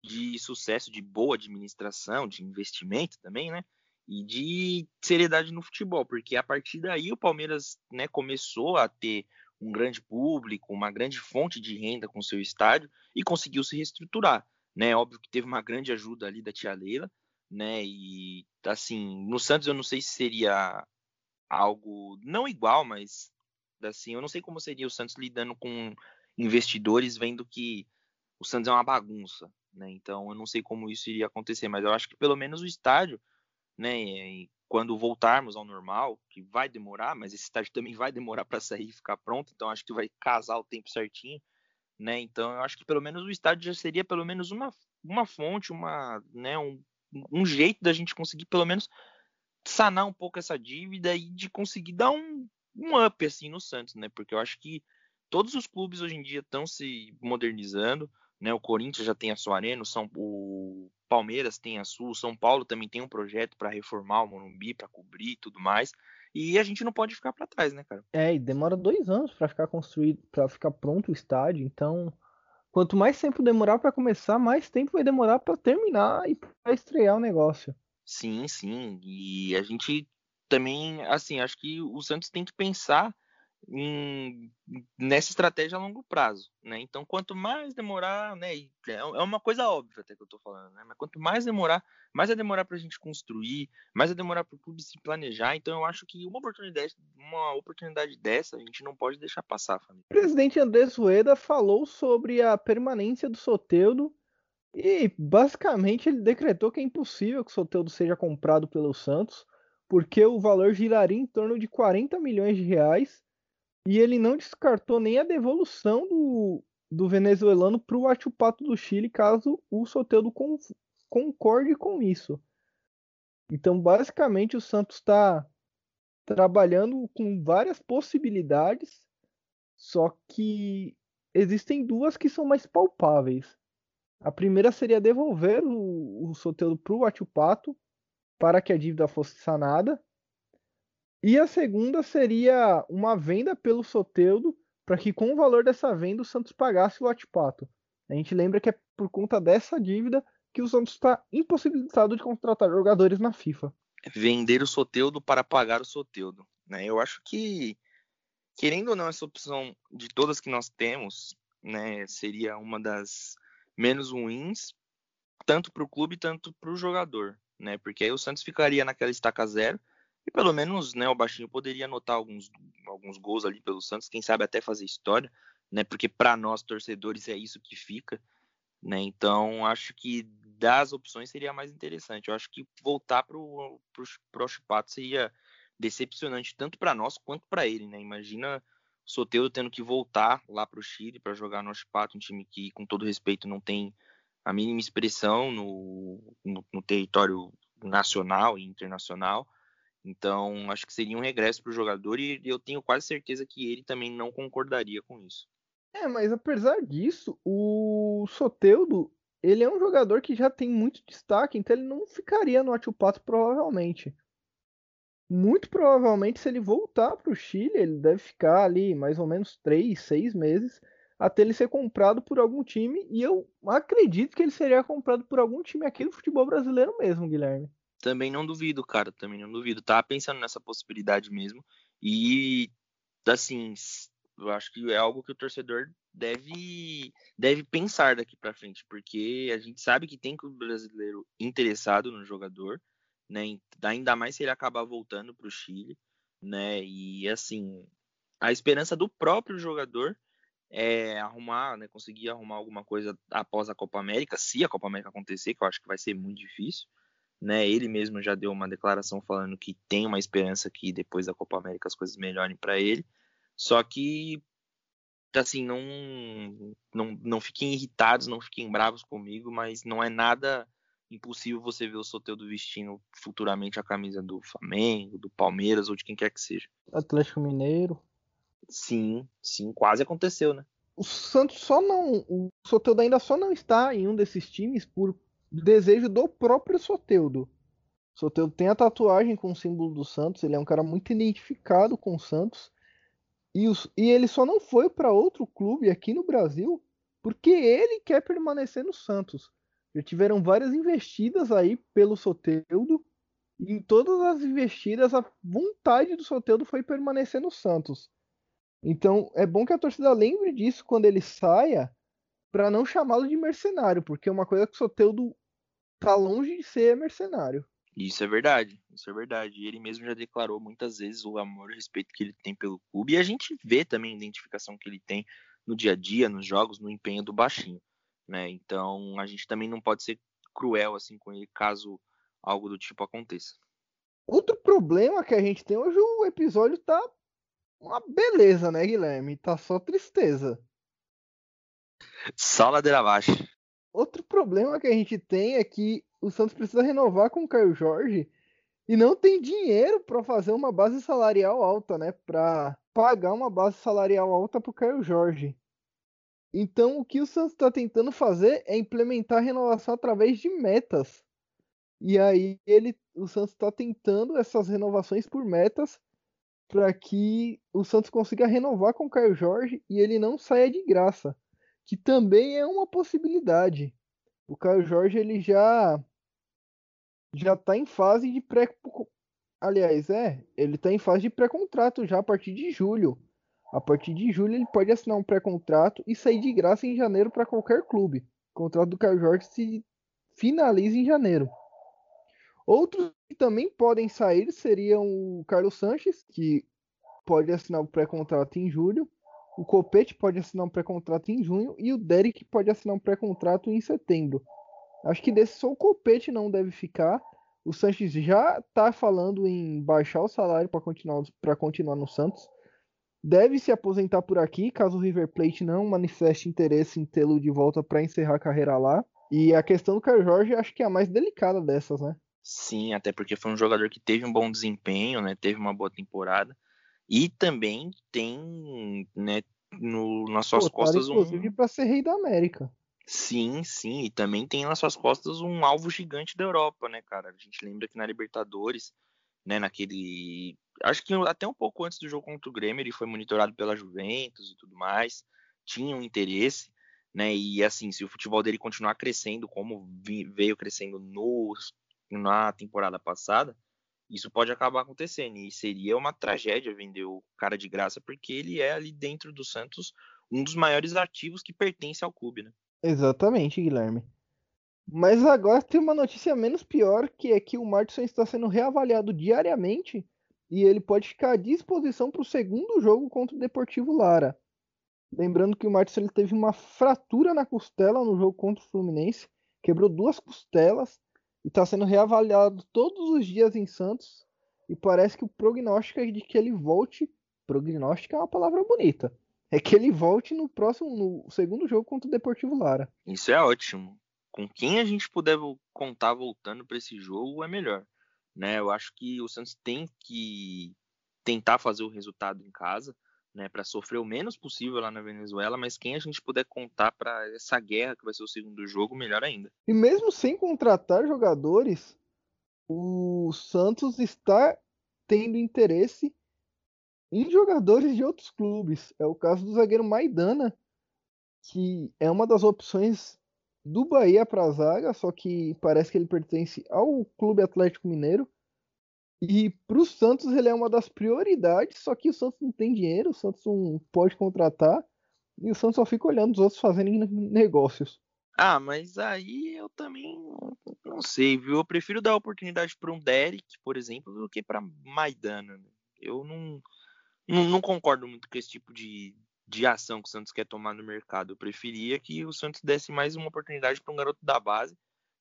[0.04, 3.64] de sucesso, de boa administração, de investimento também, né?
[4.06, 9.24] E de seriedade no futebol, porque a partir daí o Palmeiras, né, começou a ter
[9.58, 14.46] um grande público, uma grande fonte de renda com seu estádio e conseguiu se reestruturar,
[14.76, 14.94] né?
[14.94, 17.10] Óbvio que teve uma grande ajuda ali da tia Leila,
[17.50, 17.82] né?
[17.82, 20.86] E assim, no Santos eu não sei se seria
[21.48, 23.32] algo não igual, mas
[23.82, 25.94] assim, eu não sei como seria o Santos lidando com
[26.36, 27.86] investidores vendo que
[28.38, 29.90] o Santos é uma bagunça, né?
[29.90, 32.66] Então eu não sei como isso iria acontecer, mas eu acho que pelo menos o
[32.66, 33.20] estádio,
[33.76, 38.60] né, quando voltarmos ao normal, que vai demorar, mas esse estádio também vai demorar para
[38.60, 41.40] sair e ficar pronto, então acho que vai casar o tempo certinho,
[41.98, 42.18] né?
[42.20, 44.70] Então eu acho que pelo menos o estádio já seria pelo menos uma,
[45.02, 46.82] uma fonte, uma, né, um,
[47.30, 48.88] um jeito da gente conseguir pelo menos
[49.66, 53.94] sanar um pouco essa dívida e de conseguir dar um, um up assim no Santos,
[53.94, 54.08] né?
[54.08, 54.82] Porque eu acho que
[55.30, 58.10] todos os clubes hoje em dia estão se modernizando,
[58.44, 58.52] né?
[58.52, 62.14] O Corinthians já tem a sua arena, o, São, o Palmeiras tem a sua, o
[62.14, 65.92] São Paulo também tem um projeto para reformar o Morumbi, para cobrir e tudo mais.
[66.34, 68.04] E a gente não pode ficar para trás, né, cara?
[68.12, 71.64] É, e demora dois anos para ficar construído, para ficar pronto o estádio.
[71.64, 72.12] Então,
[72.70, 77.16] quanto mais tempo demorar para começar, mais tempo vai demorar para terminar e para estrear
[77.16, 77.74] o negócio.
[78.04, 79.00] Sim, sim.
[79.02, 80.06] E a gente
[80.50, 83.14] também, assim, acho que o Santos tem que pensar
[83.68, 84.52] em,
[84.98, 86.78] nessa estratégia a longo prazo, né?
[86.80, 88.54] Então, quanto mais demorar, né?
[88.54, 90.82] É, é uma coisa óbvia até que eu tô falando, né?
[90.86, 94.56] Mas quanto mais demorar, mais vai demorar para a gente construir, mais vai demorar para
[94.56, 95.56] o clube se planejar.
[95.56, 99.80] Então, eu acho que uma oportunidade, uma oportunidade dessa a gente não pode deixar passar,
[99.80, 100.04] família.
[100.10, 104.14] O presidente André Rueda falou sobre a permanência do Soteudo
[104.74, 109.46] e basicamente ele decretou que é impossível que o Soteldo seja comprado pelo Santos,
[109.88, 113.22] porque o valor giraria em torno de 40 milhões de reais.
[113.86, 119.10] E ele não descartou nem a devolução do, do venezuelano para o Achupato do Chile,
[119.10, 120.58] caso o Soteldo com,
[121.10, 122.40] concorde com isso.
[123.50, 125.46] Então, basicamente, o Santos está
[126.24, 129.04] trabalhando com várias possibilidades,
[129.76, 130.96] só que
[131.34, 133.58] existem duas que são mais palpáveis.
[134.20, 137.76] A primeira seria devolver o, o Soteldo para o Atiupato
[138.38, 140.02] para que a dívida fosse sanada.
[141.26, 146.20] E a segunda seria uma venda pelo Soteldo para que com o valor dessa venda
[146.20, 147.66] o Santos pagasse o Atipato.
[148.10, 152.22] A gente lembra que é por conta dessa dívida que o Santos está impossibilitado de
[152.22, 153.72] contratar jogadores na FIFA.
[154.14, 156.46] Vender o Soteudo para pagar o Soteudo.
[156.66, 156.84] Né?
[156.84, 157.78] Eu acho que,
[158.54, 163.34] querendo ou não, essa opção de todas que nós temos, né, seria uma das
[163.74, 164.74] menos ruins,
[165.46, 167.78] tanto para o clube tanto para o jogador, né?
[167.78, 169.80] Porque aí o Santos ficaria naquela estaca zero
[170.26, 172.50] e pelo menos, né, o baixinho poderia anotar alguns
[172.86, 175.30] alguns gols ali pelo Santos, quem sabe até fazer história,
[175.70, 175.84] né?
[175.84, 178.20] Porque para nós torcedores é isso que fica,
[178.82, 179.00] né?
[179.00, 180.22] Então acho que
[180.58, 182.28] das opções seria mais interessante.
[182.28, 185.32] Eu acho que voltar para o Chipato seria
[185.78, 188.00] decepcionante tanto para nós quanto para ele, né?
[188.00, 188.62] Imagina
[189.04, 192.70] Soteudo tendo que voltar lá para o Chile para jogar no Chipato, um time que,
[192.70, 193.94] com todo respeito, não tem
[194.44, 199.46] a mínima expressão no, no, no território nacional e internacional.
[200.04, 203.72] Então, acho que seria um regresso para o jogador e eu tenho quase certeza que
[203.72, 205.48] ele também não concordaria com isso.
[205.94, 209.10] É, mas apesar disso, o Soteudo,
[209.42, 213.22] ele é um jogador que já tem muito destaque, então ele não ficaria no Atiupato
[213.22, 214.14] provavelmente
[215.28, 219.56] muito provavelmente, se ele voltar para o Chile, ele deve ficar ali mais ou menos
[219.62, 220.80] 3, 6 meses
[221.18, 223.06] até ele ser comprado por algum time.
[223.10, 227.28] E eu acredito que ele seria comprado por algum time aqui do futebol brasileiro mesmo,
[227.28, 227.70] Guilherme.
[228.04, 229.10] Também não duvido, cara.
[229.10, 229.80] Também não duvido.
[229.80, 231.64] Tava pensando nessa possibilidade mesmo.
[232.02, 232.70] E,
[233.26, 233.72] assim,
[234.36, 239.50] eu acho que é algo que o torcedor deve, deve pensar daqui para frente, porque
[239.54, 242.78] a gente sabe que tem clube brasileiro interessado no jogador
[243.28, 243.58] né?
[243.82, 245.98] Ainda mais se ele acabar voltando para o Chile,
[246.40, 246.82] né?
[246.84, 247.86] E assim,
[248.40, 250.16] a esperança do próprio jogador
[250.70, 251.88] é arrumar, né?
[251.88, 255.68] Conseguir arrumar alguma coisa após a Copa América, se a Copa América acontecer, que eu
[255.68, 256.86] acho que vai ser muito difícil,
[257.40, 257.68] né?
[257.68, 261.58] Ele mesmo já deu uma declaração falando que tem uma esperança que depois da Copa
[261.58, 263.04] América as coisas melhorem para ele.
[263.56, 264.42] Só que
[265.34, 270.66] assim, não, não não fiquem irritados, não fiquem bravos comigo, mas não é nada
[271.10, 276.04] impossível você ver o Soteldo vestindo futuramente a camisa do Flamengo, do Palmeiras ou de
[276.04, 276.68] quem quer que seja.
[276.92, 278.00] Atlético Mineiro.
[278.68, 280.64] Sim, sim, quase aconteceu, né?
[280.96, 282.24] o Santos só não.
[282.28, 285.16] O Soteudo ainda só não está em um desses times por
[285.62, 287.48] desejo do próprio Soteudo.
[288.14, 291.98] Soteudo tem a tatuagem com o símbolo do Santos, ele é um cara muito identificado
[291.98, 292.72] com o Santos.
[293.54, 296.82] E, os, e ele só não foi para outro clube aqui no Brasil
[297.22, 299.50] porque ele quer permanecer no Santos.
[299.94, 303.02] Já tiveram várias investidas aí pelo Soteudo.
[303.58, 308.10] E em todas as investidas, a vontade do Soteudo foi permanecer no Santos.
[308.82, 311.90] Então é bom que a torcida lembre disso quando ele saia,
[312.52, 315.34] para não chamá-lo de mercenário, porque é uma coisa que o Soteudo
[316.04, 317.64] tá longe de ser mercenário.
[317.96, 319.60] Isso é verdade, isso é verdade.
[319.60, 322.80] E ele mesmo já declarou muitas vezes o amor e respeito que ele tem pelo
[322.90, 323.12] clube.
[323.12, 325.24] E a gente vê também a identificação que ele tem
[325.66, 327.80] no dia a dia, nos jogos, no empenho do baixinho.
[328.26, 328.50] Né?
[328.50, 330.18] Então a gente também não pode ser
[330.54, 332.00] cruel assim com ele caso
[332.42, 333.54] algo do tipo aconteça.
[334.26, 337.00] Outro problema que a gente tem hoje, o episódio tá
[337.78, 339.36] uma beleza, né, Guilherme?
[339.36, 340.58] Tá só tristeza.
[342.34, 343.32] Só ladeira abaixo.
[343.94, 347.72] Outro problema que a gente tem é que o Santos precisa renovar com o Caio
[347.72, 348.28] Jorge
[348.88, 352.10] e não tem dinheiro para fazer uma base salarial alta, né?
[352.10, 355.56] Para pagar uma base salarial alta para o Caio Jorge.
[356.52, 361.24] Então, o que o Santos está tentando fazer é implementar a renovação através de metas.
[362.00, 366.00] E aí ele, o Santos está tentando essas renovações por metas
[366.66, 370.84] para que o Santos consiga renovar com o Caio Jorge e ele não saia de
[370.84, 371.36] graça,
[371.86, 373.94] que também é uma possibilidade.
[374.46, 376.02] O Caio Jorge ele já
[377.34, 378.68] já está em fase de pré
[379.60, 383.18] aliás, é, ele está em fase de pré-contrato já a partir de julho.
[383.72, 387.30] A partir de julho ele pode assinar um pré-contrato e sair de graça em janeiro
[387.30, 388.18] para qualquer clube.
[388.54, 389.84] O contrato do Caio Jorge se
[390.36, 391.48] finaliza em janeiro.
[392.66, 396.64] Outros que também podem sair seriam o Carlos Sanches, que
[397.24, 399.08] pode assinar o pré-contrato em julho,
[399.56, 403.70] o Copete pode assinar um pré-contrato em junho e o Derek pode assinar um pré-contrato
[403.70, 404.42] em setembro.
[405.04, 407.20] Acho que desse só o Copete não deve ficar.
[407.64, 411.22] O Sanches já está falando em baixar o salário para continuar,
[411.58, 412.48] continuar no Santos.
[413.22, 417.50] Deve se aposentar por aqui, caso o River Plate não manifeste interesse em tê-lo de
[417.50, 419.04] volta para encerrar a carreira lá.
[419.30, 422.14] E a questão do Caio Jorge acho que é a mais delicada dessas, né?
[422.42, 425.34] Sim, até porque foi um jogador que teve um bom desempenho, né?
[425.34, 426.54] Teve uma boa temporada.
[427.08, 431.14] E também tem, né, no, nas suas Pô, costas um.
[431.14, 432.72] Inclusive para ser rei da América.
[433.06, 437.28] Sim, sim, e também tem nas suas costas um alvo gigante da Europa, né, cara?
[437.28, 438.94] A gente lembra que na Libertadores,
[439.44, 440.56] né, naquele.
[440.82, 443.76] Acho que até um pouco antes do jogo contra o Grêmio, ele foi monitorado pela
[443.76, 445.22] Juventus e tudo mais,
[445.66, 446.72] tinha um interesse,
[447.12, 447.34] né?
[447.34, 451.52] E assim, se o futebol dele continuar crescendo como veio crescendo no
[452.10, 453.56] na temporada passada,
[454.08, 455.38] isso pode acabar acontecendo.
[455.38, 459.44] E seria uma tragédia vender o cara de graça, porque ele é ali dentro do
[459.44, 459.92] Santos
[460.30, 462.52] um dos maiores ativos que pertence ao clube, né?
[462.82, 464.02] Exatamente, Guilherme.
[464.86, 469.12] Mas agora tem uma notícia menos pior, que é que o Martinson está sendo reavaliado
[469.12, 470.06] diariamente
[470.50, 474.38] e ele pode ficar à disposição para o segundo jogo contra o Deportivo Lara.
[475.10, 479.28] Lembrando que o Martinson ele teve uma fratura na costela no jogo contra o Fluminense,
[479.62, 481.00] quebrou duas costelas
[481.44, 484.24] e está sendo reavaliado todos os dias em Santos.
[484.68, 487.08] E parece que o prognóstico é de que ele volte.
[487.46, 489.12] Prognóstico é uma palavra bonita.
[489.50, 492.90] É que ele volte no próximo, no segundo jogo contra o Deportivo Lara.
[493.06, 494.00] Isso é ótimo.
[494.32, 495.38] Com quem a gente puder
[495.72, 497.86] contar voltando para esse jogo é melhor.
[498.34, 498.58] Né?
[498.58, 500.74] Eu acho que o Santos tem que
[501.22, 502.96] tentar fazer o resultado em casa
[503.34, 506.92] né, para sofrer o menos possível lá na Venezuela, mas quem a gente puder contar
[506.92, 509.50] para essa guerra que vai ser o segundo jogo, melhor ainda.
[509.66, 511.96] E mesmo sem contratar jogadores,
[512.68, 514.56] o Santos está
[515.06, 516.14] tendo interesse
[517.12, 518.92] em jogadores de outros clubes.
[518.98, 520.56] É o caso do zagueiro Maidana,
[521.42, 523.18] que é uma das opções
[523.64, 528.28] do Bahia para a zaga, só que parece que ele pertence ao Clube Atlético Mineiro.
[529.22, 532.74] E para o Santos ele é uma das prioridades, só que o Santos não tem
[532.74, 534.84] dinheiro, o Santos não pode contratar
[535.40, 538.00] e o Santos só fica olhando os outros fazerem negócios.
[538.36, 540.16] Ah, mas aí eu também
[540.84, 541.56] não sei, viu?
[541.56, 545.56] Eu prefiro dar oportunidade para um Derek, por exemplo, do que para Maidana.
[545.56, 545.70] Né?
[546.00, 546.60] Eu não,
[547.28, 549.14] não, não, concordo muito com esse tipo de,
[549.46, 551.32] de ação que o Santos quer tomar no mercado.
[551.32, 554.76] Eu preferia que o Santos desse mais uma oportunidade para um garoto da base,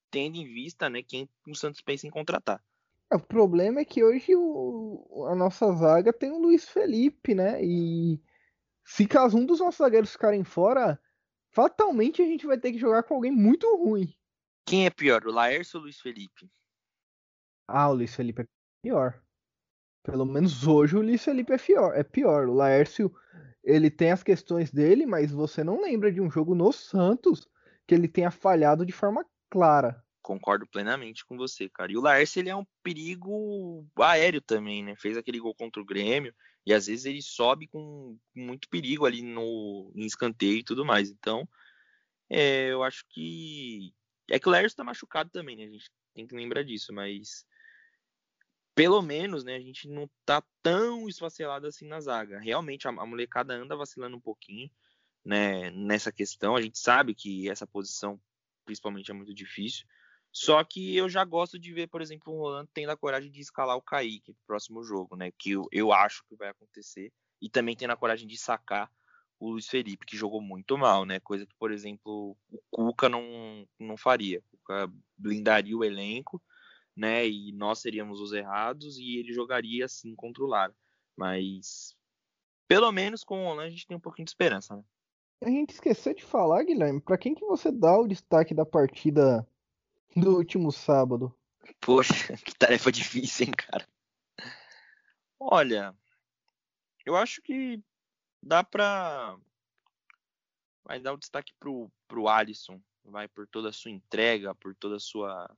[0.09, 2.63] tendo em vista né, quem o Santos pensa em contratar.
[3.15, 7.63] O problema é que hoje o, a nossa zaga tem o Luiz Felipe, né?
[7.63, 8.21] E
[8.83, 10.99] se caso um dos nossos zagueiros ficarem fora,
[11.49, 14.13] fatalmente a gente vai ter que jogar com alguém muito ruim.
[14.65, 16.49] Quem é pior, o Laércio ou o Luiz Felipe?
[17.67, 18.47] Ah, o Luiz Felipe é
[18.83, 19.21] pior.
[20.03, 21.95] Pelo menos hoje o Luiz Felipe é pior.
[21.95, 22.47] É pior.
[22.47, 23.13] O Laércio,
[23.63, 27.47] ele tem as questões dele, mas você não lembra de um jogo no Santos
[27.87, 30.02] que ele tenha falhado de forma clara.
[30.23, 31.91] Concordo plenamente com você, cara.
[31.91, 34.95] E o Laércio, ele é um perigo aéreo também, né?
[34.95, 36.33] Fez aquele gol contra o Grêmio
[36.65, 41.09] e às vezes ele sobe com muito perigo ali no escanteio e tudo mais.
[41.09, 41.47] Então,
[42.29, 43.93] é, eu acho que
[44.31, 45.65] é que o Laércio tá machucado também, né?
[45.65, 47.45] A gente tem que lembrar disso, mas
[48.73, 52.39] pelo menos, né, a gente não tá tão esfacelado assim na zaga.
[52.39, 54.71] Realmente a, a molecada anda vacilando um pouquinho,
[55.23, 56.55] né, nessa questão.
[56.55, 58.19] A gente sabe que essa posição
[58.65, 59.85] principalmente é muito difícil.
[60.33, 63.39] Só que eu já gosto de ver, por exemplo, o Rolando tendo a coragem de
[63.39, 65.31] escalar o Kaique pro próximo jogo, né?
[65.37, 67.13] Que eu, eu acho que vai acontecer.
[67.39, 68.91] E também tendo a coragem de sacar
[69.39, 71.19] o Luiz Felipe, que jogou muito mal, né?
[71.19, 74.39] Coisa que, por exemplo, o Cuca não, não faria.
[74.39, 76.41] O Cuca blindaria o elenco,
[76.95, 77.27] né?
[77.27, 80.75] E nós seríamos os errados e ele jogaria assim contra o Lara.
[81.15, 81.95] Mas
[82.67, 84.83] pelo menos com o Holanda a gente tem um pouquinho de esperança, né?
[85.43, 89.47] A gente esqueceu de falar, Guilherme, para quem que você dá o destaque da partida
[90.15, 91.33] do último sábado.
[91.79, 93.87] Poxa, que tarefa difícil, hein, cara.
[95.39, 95.95] Olha,
[97.05, 97.81] eu acho que
[98.41, 99.37] dá pra.
[100.85, 102.81] Vai dar o destaque pro, pro Alisson.
[103.05, 105.49] Vai por toda a sua entrega, por toda a sua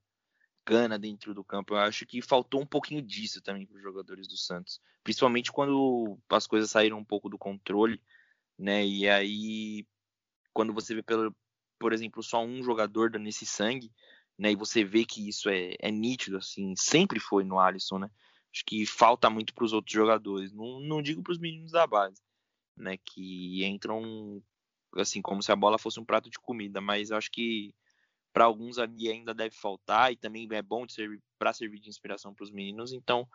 [0.65, 1.75] gana dentro do campo.
[1.75, 4.81] Eu acho que faltou um pouquinho disso também para os jogadores do Santos.
[5.03, 8.01] Principalmente quando as coisas saíram um pouco do controle,
[8.57, 8.83] né?
[8.83, 9.85] E aí,
[10.51, 11.35] quando você vê, pelo,
[11.77, 13.91] por exemplo, só um jogador dando esse sangue,
[14.37, 14.51] né?
[14.51, 18.11] E você vê que isso é, é nítido, assim, sempre foi no Alisson, né?
[18.53, 20.51] Acho que falta muito para os outros jogadores.
[20.53, 22.21] Não, não digo para os meninos da base,
[22.77, 22.97] né?
[22.97, 24.41] Que entram
[24.95, 27.75] assim como se a bola fosse um prato de comida, mas acho que
[28.31, 32.33] para alguns ali ainda deve faltar e também é bom servir para servir de inspiração
[32.33, 32.93] para os meninos.
[32.93, 33.27] Então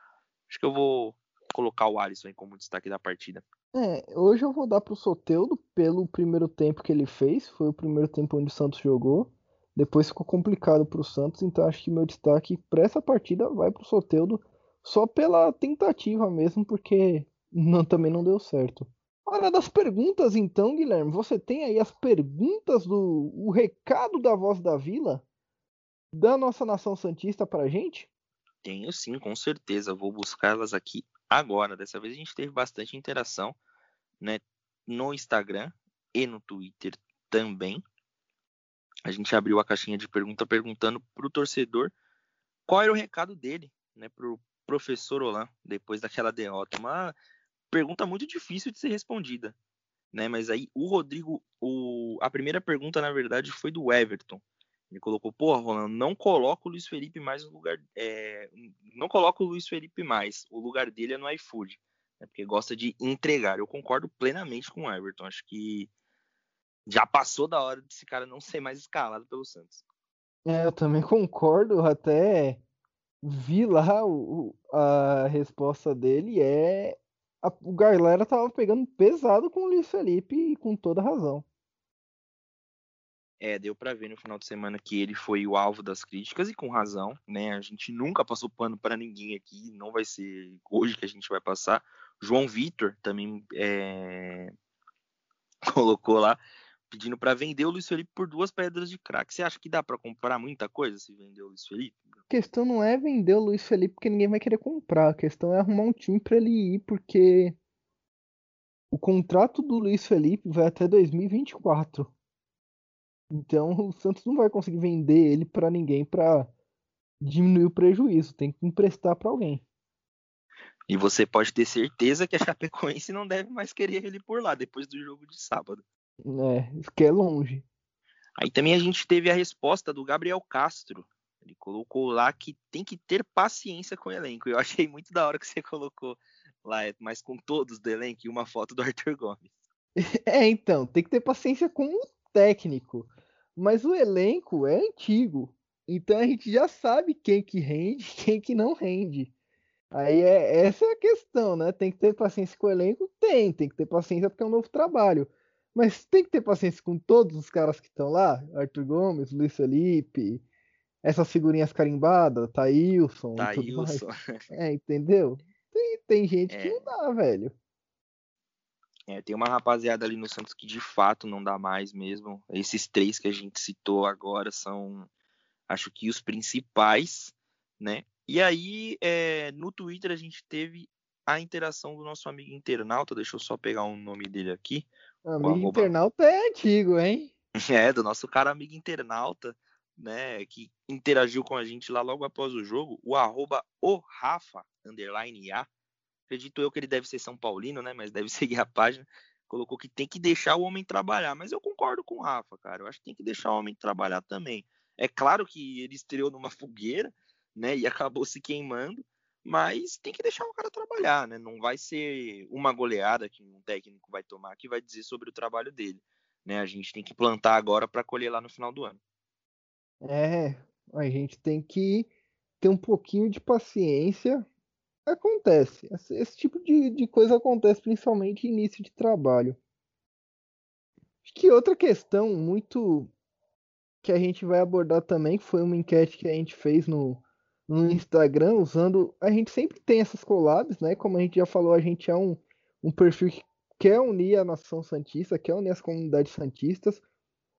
[0.48, 1.14] acho que eu vou
[1.52, 3.42] colocar o Alisson como destaque da partida.
[3.74, 7.48] É, hoje eu vou dar para o Soteudo pelo primeiro tempo que ele fez.
[7.48, 9.32] Foi o primeiro tempo onde o Santos jogou.
[9.76, 13.70] Depois ficou complicado para o Santos, então acho que meu destaque para essa partida vai
[13.70, 14.40] para o Soteudo
[14.82, 18.86] só pela tentativa mesmo, porque não, também não deu certo.
[19.26, 21.12] Hora das perguntas, então, Guilherme.
[21.12, 25.22] Você tem aí as perguntas do o recado da voz da Vila
[26.12, 28.10] da nossa nação santista para gente?
[28.62, 29.94] Tenho sim, com certeza.
[29.94, 31.76] Vou buscá-las aqui agora.
[31.76, 33.54] Dessa vez a gente teve bastante interação,
[34.20, 34.40] né,
[34.84, 35.70] no Instagram
[36.12, 36.92] e no Twitter
[37.30, 37.80] também
[39.02, 41.90] a gente abriu a caixinha de pergunta perguntando para o torcedor
[42.66, 46.78] qual era o recado dele, né, para o professor Olan, depois daquela derrota.
[46.78, 47.14] Uma
[47.70, 49.54] pergunta muito difícil de ser respondida,
[50.12, 50.28] né?
[50.28, 54.40] Mas aí o Rodrigo, o, a primeira pergunta na verdade foi do Everton.
[54.90, 58.50] Ele colocou, porra, Rolando, não coloca o Luiz Felipe mais no lugar, é,
[58.94, 60.44] não coloca o Luiz Felipe mais.
[60.50, 61.78] O lugar dele é no iFood,
[62.20, 63.58] né, porque gosta de entregar.
[63.58, 65.24] Eu concordo plenamente com o Everton.
[65.24, 65.88] Acho que
[66.90, 69.84] já passou da hora desse cara não ser mais escalado pelo Santos.
[70.44, 72.58] É, eu também concordo, até
[73.22, 76.98] vi lá o, a resposta dele é
[77.42, 81.44] a, o galera tava pegando pesado com o Luiz Felipe e com toda razão.
[83.42, 86.50] É, deu para ver no final de semana que ele foi o alvo das críticas
[86.50, 87.54] e com razão, né?
[87.54, 91.28] A gente nunca passou pano para ninguém aqui, não vai ser hoje que a gente
[91.28, 91.82] vai passar.
[92.20, 94.52] João Vitor também é...
[95.72, 96.38] colocou lá
[96.90, 99.32] pedindo para vender o Luiz Felipe por duas pedras de crack.
[99.32, 101.96] Você acha que dá para comprar muita coisa se vender o Luiz Felipe?
[102.18, 105.10] A questão não é vender o Luiz Felipe porque ninguém vai querer comprar.
[105.10, 107.54] A questão é arrumar um time para ele ir porque
[108.90, 112.12] o contrato do Luiz Felipe vai até 2024.
[113.30, 116.46] Então o Santos não vai conseguir vender ele para ninguém para
[117.22, 118.34] diminuir o prejuízo.
[118.34, 119.64] Tem que emprestar para alguém.
[120.88, 124.56] E você pode ter certeza que a Chapecoense não deve mais querer ele por lá
[124.56, 125.84] depois do jogo de sábado.
[126.24, 127.64] É, isso que é longe.
[128.38, 131.06] Aí também a gente teve a resposta do Gabriel Castro.
[131.42, 134.48] Ele colocou lá que tem que ter paciência com o elenco.
[134.48, 136.16] Eu achei muito da hora que você colocou
[136.64, 139.50] lá, mas com todos do elenco e uma foto do Arthur Gomes.
[140.24, 143.08] É, então, tem que ter paciência com o técnico.
[143.56, 145.52] Mas o elenco é antigo.
[145.86, 149.34] Então a gente já sabe quem que rende quem que não rende.
[149.90, 151.72] Aí é, essa é a questão, né?
[151.72, 153.10] Tem que ter paciência com o elenco?
[153.18, 155.28] Tem, tem que ter paciência porque é um novo trabalho.
[155.74, 158.42] Mas tem que ter paciência com todos os caras que estão lá.
[158.54, 160.42] Arthur Gomes, Luiz Felipe,
[161.02, 163.36] essas figurinhas carimbadas, Thailson.
[163.36, 164.08] Thailson.
[164.50, 165.38] É, entendeu?
[165.72, 166.62] Tem, tem gente é.
[166.62, 167.52] que não dá, velho.
[169.06, 172.42] É, tem uma rapaziada ali no Santos que de fato não dá mais mesmo.
[172.50, 175.08] Esses três que a gente citou agora são,
[175.68, 177.32] acho que os principais,
[177.78, 178.04] né?
[178.28, 180.88] E aí, é, no Twitter a gente teve
[181.26, 183.14] a interação do nosso amigo internauta.
[183.14, 184.86] Deixa eu só pegar o nome dele aqui.
[185.24, 185.68] Amigo arroba...
[185.68, 187.32] internauta é antigo, hein?
[187.70, 189.56] É, do nosso cara amigo internauta,
[189.98, 194.64] né, que interagiu com a gente lá logo após o jogo, o arroba o Rafa,
[194.84, 195.66] underline A.
[196.26, 199.06] Acredito eu que ele deve ser São Paulino, né, mas deve seguir a página.
[199.48, 202.84] Colocou que tem que deixar o homem trabalhar, mas eu concordo com o Rafa, cara.
[202.84, 204.64] Eu acho que tem que deixar o homem trabalhar também.
[204.96, 207.12] É claro que ele estreou numa fogueira,
[207.54, 209.04] né, e acabou se queimando,
[209.44, 211.38] mas tem que deixar o cara trabalhar, né?
[211.38, 215.32] Não vai ser uma goleada que um técnico vai tomar que vai dizer sobre o
[215.32, 216.00] trabalho dele,
[216.44, 216.60] né?
[216.60, 219.00] A gente tem que plantar agora para colher lá no final do ano.
[220.02, 220.56] É,
[220.94, 222.06] a gente tem que
[222.60, 224.46] ter um pouquinho de paciência.
[225.06, 229.56] Acontece, esse tipo de, de coisa acontece principalmente em início de trabalho.
[231.24, 233.10] Acho que outra questão muito
[234.02, 237.22] que a gente vai abordar também, que foi uma enquete que a gente fez no,
[237.70, 239.14] no Instagram usando.
[239.20, 240.96] A gente sempre tem essas collabs, né?
[240.96, 242.36] Como a gente já falou, a gente é um,
[242.82, 243.42] um perfil que
[243.78, 247.00] quer unir a nação santista, quer unir as comunidades santistas.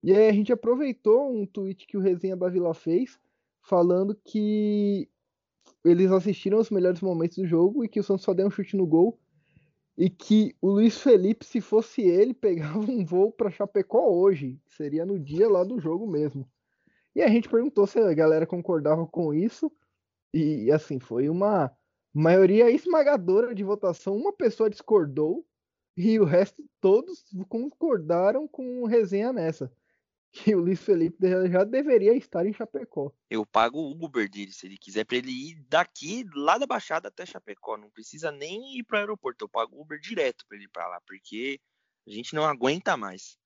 [0.04, 3.18] E aí a gente aproveitou um tweet que o Resenha da Vila fez,
[3.62, 5.08] falando que
[5.86, 8.76] eles assistiram os melhores momentos do jogo e que o Santos só deu um chute
[8.76, 9.18] no gol.
[9.98, 14.60] E que o Luiz Felipe, se fosse ele, pegava um voo para Chapecó hoje.
[14.68, 16.46] Seria no dia lá do jogo mesmo.
[17.16, 19.72] E a gente perguntou se a galera concordava com isso.
[20.34, 21.76] E assim, foi uma
[22.14, 24.16] maioria esmagadora de votação.
[24.16, 25.46] Uma pessoa discordou
[25.96, 29.72] e o resto todos concordaram com resenha nessa.
[30.34, 33.12] Que o Luiz Felipe já deveria estar em Chapecó.
[33.30, 37.10] Eu pago o Uber dele se ele quiser, para ele ir daqui, lá da Baixada
[37.10, 37.76] até Chapecó.
[37.76, 39.44] Não precisa nem ir para o aeroporto.
[39.44, 41.60] Eu pago o Uber direto para ele ir para lá, porque
[42.08, 43.38] a gente não aguenta mais.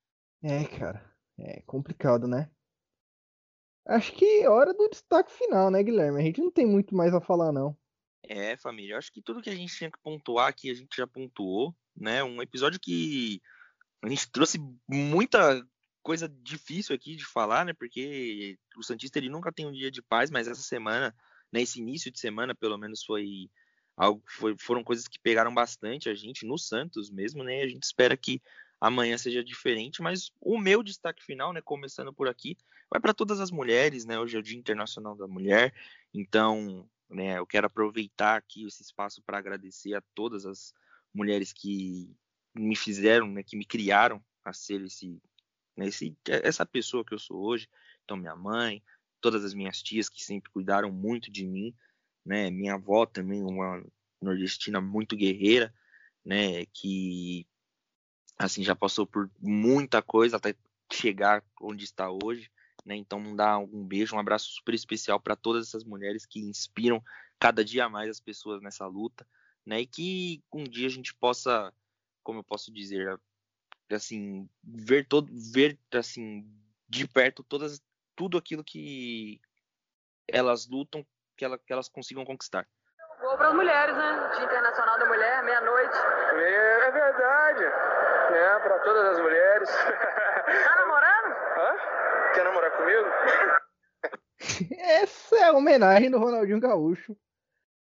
[0.43, 1.03] É, cara.
[1.39, 2.51] É complicado, né?
[3.86, 6.19] Acho que é hora do destaque final, né, Guilherme?
[6.19, 7.77] A gente não tem muito mais a falar, não.
[8.23, 8.97] É, família.
[8.97, 12.23] Acho que tudo que a gente tinha que pontuar aqui, a gente já pontuou, né?
[12.23, 13.39] Um episódio que
[14.03, 14.57] a gente trouxe
[14.88, 15.63] muita
[16.01, 17.73] coisa difícil aqui de falar, né?
[17.73, 21.15] Porque o Santista ele nunca tem um dia de paz, mas essa semana,
[21.51, 23.49] né, esse início de semana, pelo menos foi
[23.97, 27.61] algo foi, foram coisas que pegaram bastante a gente no Santos mesmo, né?
[27.61, 28.41] A gente espera que
[28.86, 32.55] amanhã seja diferente, mas o meu destaque final, né, começando por aqui,
[32.89, 34.19] vai para todas as mulheres, né?
[34.19, 35.73] Hoje é o Dia Internacional da Mulher,
[36.13, 40.71] então, né, eu quero aproveitar aqui esse espaço para agradecer a todas as
[41.11, 42.15] mulheres que
[42.53, 45.19] me fizeram, né, que me criaram a ser esse,
[45.75, 47.67] né, esse essa pessoa que eu sou hoje.
[48.03, 48.83] Então, minha mãe,
[49.19, 51.73] todas as minhas tias que sempre cuidaram muito de mim,
[52.23, 52.51] né?
[52.51, 53.83] Minha avó também, uma
[54.21, 55.73] nordestina muito guerreira,
[56.23, 56.67] né?
[56.67, 57.47] Que
[58.38, 60.55] assim já passou por muita coisa até
[60.91, 62.51] chegar onde está hoje,
[62.86, 62.95] né?
[62.95, 67.03] Então dar um beijo, um abraço super especial para todas essas mulheres que inspiram
[67.39, 69.27] cada dia mais as pessoas nessa luta,
[69.65, 69.81] né?
[69.81, 71.73] E que um dia a gente possa,
[72.23, 73.19] como eu posso dizer,
[73.91, 76.45] assim, ver todo ver assim
[76.88, 77.81] de perto todas
[78.15, 79.39] tudo aquilo que
[80.27, 81.05] elas lutam,
[81.38, 82.67] que, ela, que elas consigam conquistar.
[83.19, 84.31] Gol para as mulheres, né?
[84.36, 85.95] Dia Internacional da Mulher, meia-noite.
[86.33, 87.63] É, é verdade,
[88.32, 88.59] né?
[88.59, 89.69] Para todas as mulheres.
[89.69, 91.36] Tá namorando?
[91.57, 92.34] Hã?
[92.34, 93.05] Quer namorar comigo?
[94.78, 97.17] Essa é a homenagem do Ronaldinho Gaúcho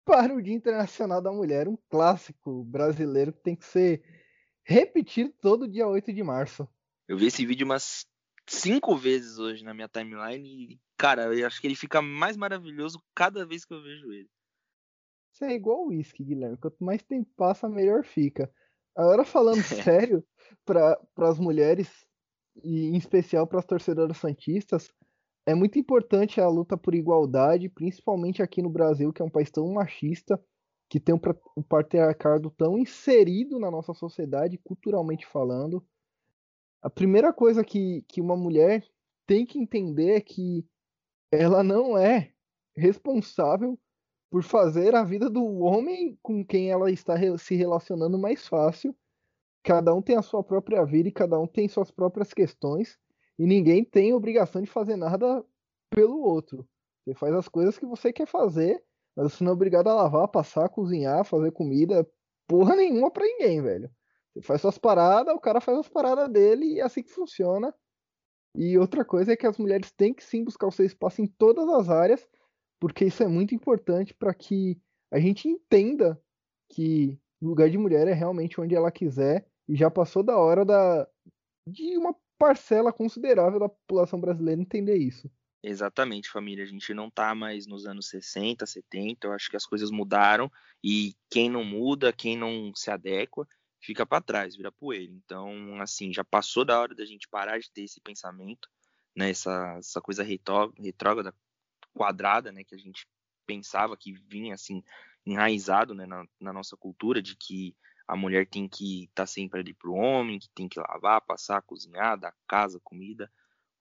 [0.04, 4.02] para o Dia Internacional da Mulher, um clássico brasileiro que tem que ser
[4.64, 6.68] repetido todo dia 8 de março.
[7.06, 8.06] Eu vi esse vídeo umas
[8.46, 13.02] cinco vezes hoje na minha timeline e, cara, eu acho que ele fica mais maravilhoso
[13.14, 14.30] cada vez que eu vejo ele.
[15.32, 16.56] Isso é igual o whisky, Guilherme.
[16.56, 18.50] Quanto mais tempo passa, melhor fica.
[18.98, 20.24] Agora falando sério,
[20.64, 21.88] para as mulheres,
[22.64, 24.92] e em especial para as torcedoras santistas,
[25.46, 29.52] é muito importante a luta por igualdade, principalmente aqui no Brasil, que é um país
[29.52, 30.42] tão machista,
[30.90, 35.86] que tem um patriarcado tão inserido na nossa sociedade, culturalmente falando.
[36.82, 38.84] A primeira coisa que, que uma mulher
[39.26, 40.66] tem que entender é que
[41.30, 42.32] ela não é
[42.76, 43.78] responsável
[44.30, 48.94] por fazer a vida do homem com quem ela está se relacionando mais fácil.
[49.62, 52.98] Cada um tem a sua própria vida e cada um tem suas próprias questões.
[53.38, 55.44] E ninguém tem obrigação de fazer nada
[55.90, 56.68] pelo outro.
[57.04, 58.82] Você faz as coisas que você quer fazer,
[59.16, 62.06] mas você não é obrigado a lavar, passar, cozinhar, fazer comida,
[62.46, 63.90] porra nenhuma pra ninguém, velho.
[64.32, 67.74] Você faz suas paradas, o cara faz as paradas dele e é assim que funciona.
[68.54, 71.26] E outra coisa é que as mulheres têm que sim buscar o seu espaço em
[71.26, 72.26] todas as áreas,
[72.80, 76.20] porque isso é muito importante para que a gente entenda
[76.68, 80.64] que o lugar de mulher é realmente onde ela quiser e já passou da hora
[80.64, 81.08] da,
[81.66, 85.30] de uma parcela considerável da população brasileira entender isso.
[85.62, 86.62] Exatamente, família.
[86.62, 89.26] A gente não tá mais nos anos 60, 70.
[89.26, 90.50] Eu acho que as coisas mudaram
[90.82, 93.46] e quem não muda, quem não se adequa,
[93.80, 95.12] fica para trás, vira poeira.
[95.12, 98.68] Então, assim, já passou da hora da gente parar de ter esse pensamento,
[99.16, 99.30] né?
[99.30, 101.34] Essa, essa coisa retrógrada,
[101.98, 102.62] quadrada, né?
[102.62, 103.06] Que a gente
[103.44, 104.82] pensava que vinha assim
[105.26, 107.76] enraizado né, na, na nossa cultura de que
[108.06, 111.20] a mulher tem que estar tá sempre ali para o homem, que tem que lavar,
[111.20, 113.30] passar, cozinhar, dar casa, comida,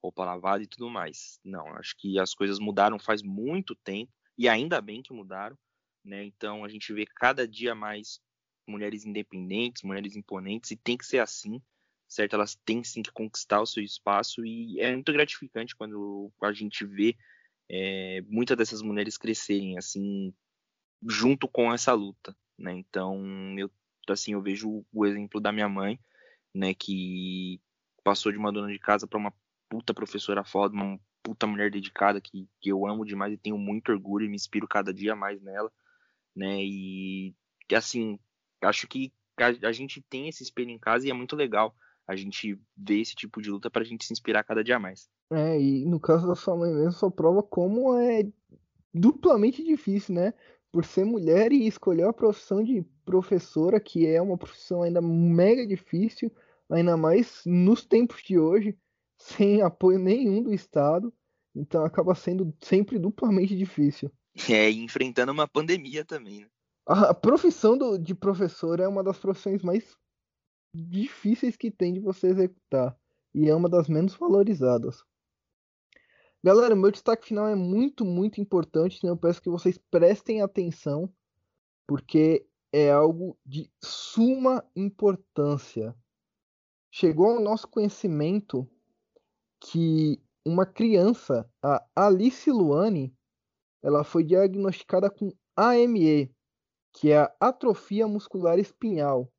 [0.04, 1.40] roupa lavada e tudo mais.
[1.44, 5.58] Não, acho que as coisas mudaram faz muito tempo e ainda bem que mudaram,
[6.04, 6.26] né?
[6.26, 8.20] Então a gente vê cada dia mais
[8.68, 11.62] mulheres independentes, mulheres imponentes e tem que ser assim,
[12.08, 12.34] certo?
[12.34, 16.86] Elas têm sim que conquistar o seu espaço e é muito gratificante quando a gente
[16.86, 17.16] vê
[17.70, 20.34] é, muitas dessas mulheres crescerem assim
[21.08, 22.74] junto com essa luta, né?
[22.74, 23.24] Então
[23.58, 23.70] eu
[24.10, 26.00] assim eu vejo o exemplo da minha mãe,
[26.56, 27.62] né, que
[28.04, 29.34] passou de uma dona de casa para uma
[29.70, 33.92] puta professora foda, uma puta mulher dedicada que, que eu amo demais e tenho muito
[33.92, 35.70] orgulho e me inspiro cada dia mais nela,
[36.34, 36.64] né?
[36.64, 37.36] E
[37.74, 38.18] assim,
[38.62, 41.76] acho que a, a gente tem esse espelho em casa e é muito legal
[42.08, 45.10] a gente ver esse tipo de luta para a gente se inspirar cada dia mais.
[45.32, 48.26] É, e no caso da sua mãe mesmo, só prova como é
[48.94, 50.34] duplamente difícil, né?
[50.72, 55.68] Por ser mulher e escolher a profissão de professora, que é uma profissão ainda mega
[55.68, 56.32] difícil,
[56.70, 58.78] ainda mais nos tempos de hoje,
[59.20, 61.14] sem apoio nenhum do Estado.
[61.54, 64.10] Então acaba sendo sempre duplamente difícil.
[64.50, 66.48] É, enfrentando uma pandemia também, né?
[66.86, 69.94] A profissão do, de professor é uma das profissões mais
[70.74, 72.98] difíceis que tem de você executar.
[73.34, 75.04] E é uma das menos valorizadas.
[76.44, 78.98] Galera, meu destaque final é muito, muito importante.
[78.98, 81.12] Então eu peço que vocês prestem atenção,
[81.86, 85.96] porque é algo de suma importância.
[86.92, 88.70] Chegou ao nosso conhecimento
[89.60, 93.14] que uma criança, a Alice Luane,
[93.84, 96.34] ela foi diagnosticada com AME,
[96.94, 99.32] que é a atrofia muscular espinhal.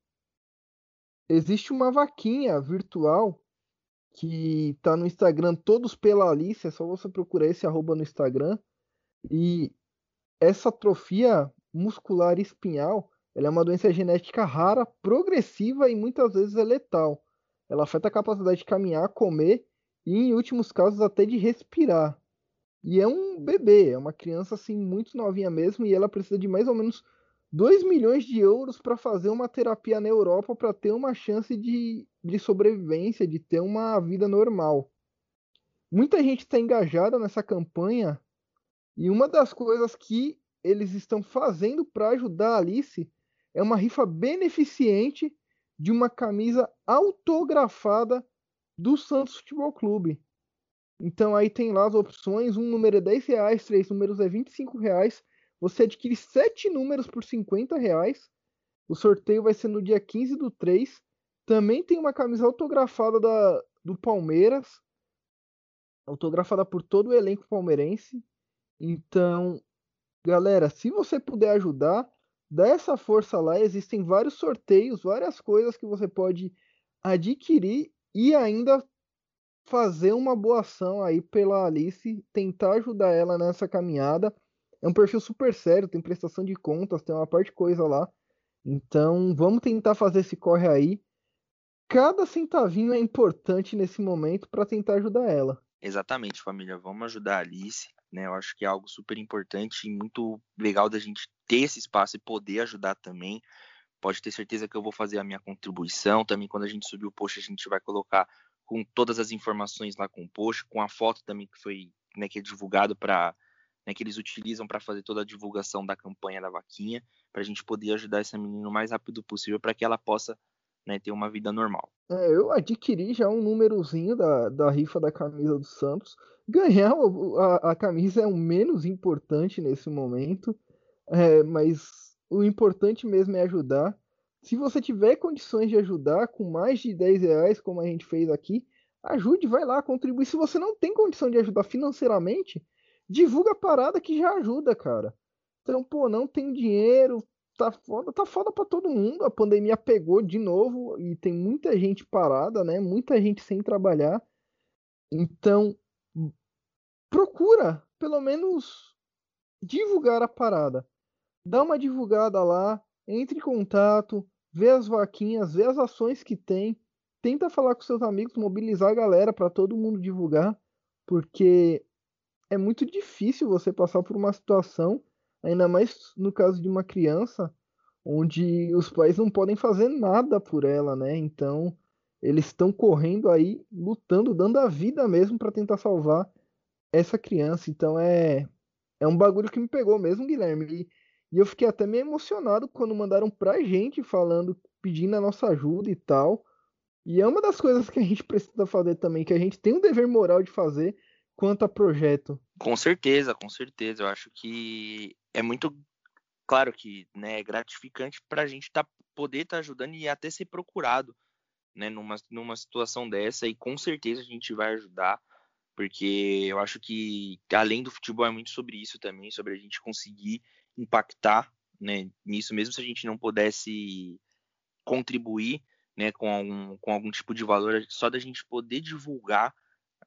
[1.28, 3.38] Existe uma vaquinha virtual
[4.12, 8.58] que está no Instagram, todos pela Alice, é só você procurar esse arroba no Instagram.
[9.30, 9.70] E
[10.40, 16.64] essa atrofia muscular espinhal, ela é uma doença genética rara, progressiva e muitas vezes é
[16.64, 17.22] letal.
[17.68, 19.66] Ela afeta a capacidade de caminhar, comer
[20.06, 22.18] e, em últimos casos, até de respirar.
[22.82, 26.48] E é um bebê, é uma criança assim muito novinha mesmo, e ela precisa de
[26.48, 27.04] mais ou menos
[27.50, 32.06] 2 milhões de euros para fazer uma terapia na Europa para ter uma chance de,
[32.22, 34.90] de sobrevivência, de ter uma vida normal.
[35.90, 38.20] Muita gente está engajada nessa campanha
[38.96, 43.10] e uma das coisas que eles estão fazendo para ajudar a Alice
[43.54, 45.34] é uma rifa beneficente
[45.78, 48.26] de uma camisa autografada
[48.76, 50.20] do Santos Futebol Clube.
[51.00, 54.76] Então aí tem lá as opções, um número é 10 reais, três números é 25
[54.76, 55.24] reais
[55.60, 58.30] você adquire sete números por 50 reais.
[58.88, 61.02] O sorteio vai ser no dia 15 do 3.
[61.44, 64.80] Também tem uma camisa autografada da, do Palmeiras.
[66.06, 68.22] Autografada por todo o elenco palmeirense.
[68.80, 69.60] Então,
[70.24, 72.08] galera, se você puder ajudar,
[72.50, 73.60] dá essa força lá.
[73.60, 76.52] Existem vários sorteios, várias coisas que você pode
[77.02, 78.82] adquirir e ainda
[79.66, 84.34] fazer uma boa ação aí pela Alice, tentar ajudar ela nessa caminhada.
[84.82, 88.08] É um perfil super sério, tem prestação de contas, tem uma parte de coisa lá.
[88.64, 91.02] Então, vamos tentar fazer esse corre aí.
[91.88, 95.60] Cada centavinho é importante nesse momento para tentar ajudar ela.
[95.80, 96.76] Exatamente, família.
[96.76, 97.88] Vamos ajudar a Alice.
[98.12, 98.26] Né?
[98.26, 102.16] Eu acho que é algo super importante e muito legal da gente ter esse espaço
[102.16, 103.40] e poder ajudar também.
[104.00, 106.24] Pode ter certeza que eu vou fazer a minha contribuição.
[106.24, 108.28] Também, quando a gente subir o post, a gente vai colocar
[108.64, 112.28] com todas as informações lá com o post, com a foto também que foi né,
[112.28, 113.34] que é divulgado para
[113.88, 117.44] né, que eles utilizam para fazer toda a divulgação da campanha da vaquinha, para a
[117.44, 120.38] gente poder ajudar essa menina o mais rápido possível para que ela possa
[120.86, 121.90] né, ter uma vida normal.
[122.10, 126.16] É, eu adquiri já um númerozinho da, da rifa da camisa do Santos.
[126.46, 126.92] Ganhar
[127.38, 130.54] a, a camisa é o menos importante nesse momento,
[131.08, 133.98] é, mas o importante mesmo é ajudar.
[134.42, 138.28] Se você tiver condições de ajudar com mais de 10 reais, como a gente fez
[138.28, 138.66] aqui,
[139.02, 140.26] ajude, vai lá, contribui.
[140.26, 142.62] Se você não tem condição de ajudar financeiramente,
[143.08, 145.14] divulga a parada que já ajuda, cara.
[145.62, 147.22] Então, pô, não tem dinheiro,
[147.56, 149.24] tá foda, tá foda pra todo mundo.
[149.24, 152.80] A pandemia pegou de novo e tem muita gente parada, né?
[152.80, 154.22] Muita gente sem trabalhar.
[155.12, 155.76] Então,
[157.10, 158.94] procura, pelo menos,
[159.62, 160.86] divulgar a parada.
[161.44, 166.78] Dá uma divulgada lá, entre em contato, vê as vaquinhas, vê as ações que tem.
[167.22, 170.56] Tenta falar com seus amigos, mobilizar a galera para todo mundo divulgar,
[171.06, 171.84] porque
[172.50, 175.02] é muito difícil você passar por uma situação,
[175.42, 177.52] ainda mais no caso de uma criança,
[178.04, 181.16] onde os pais não podem fazer nada por ela, né?
[181.16, 181.76] Então,
[182.22, 186.28] eles estão correndo aí, lutando, dando a vida mesmo para tentar salvar
[186.92, 187.70] essa criança.
[187.70, 188.48] Então, é
[189.00, 190.66] é um bagulho que me pegou mesmo, Guilherme.
[190.66, 190.88] E,
[191.32, 195.90] e eu fiquei até meio emocionado quando mandaram pra gente falando, pedindo a nossa ajuda
[195.90, 196.44] e tal.
[197.06, 199.74] E é uma das coisas que a gente precisa fazer também, que a gente tem
[199.74, 200.96] um dever moral de fazer
[201.38, 202.40] quanto a projeto.
[202.58, 204.02] Com certeza, com certeza.
[204.02, 205.72] Eu acho que é muito
[206.44, 208.84] claro que né, é gratificante para a gente tá,
[209.14, 211.14] poder estar tá ajudando e até ser procurado
[211.76, 215.20] né, numa, numa situação dessa, e com certeza a gente vai ajudar,
[215.76, 219.80] porque eu acho que além do futebol é muito sobre isso também, sobre a gente
[219.80, 220.42] conseguir
[220.76, 224.20] impactar né, nisso, mesmo se a gente não pudesse
[224.84, 225.62] contribuir
[225.96, 229.54] né, com, algum, com algum tipo de valor, só da gente poder divulgar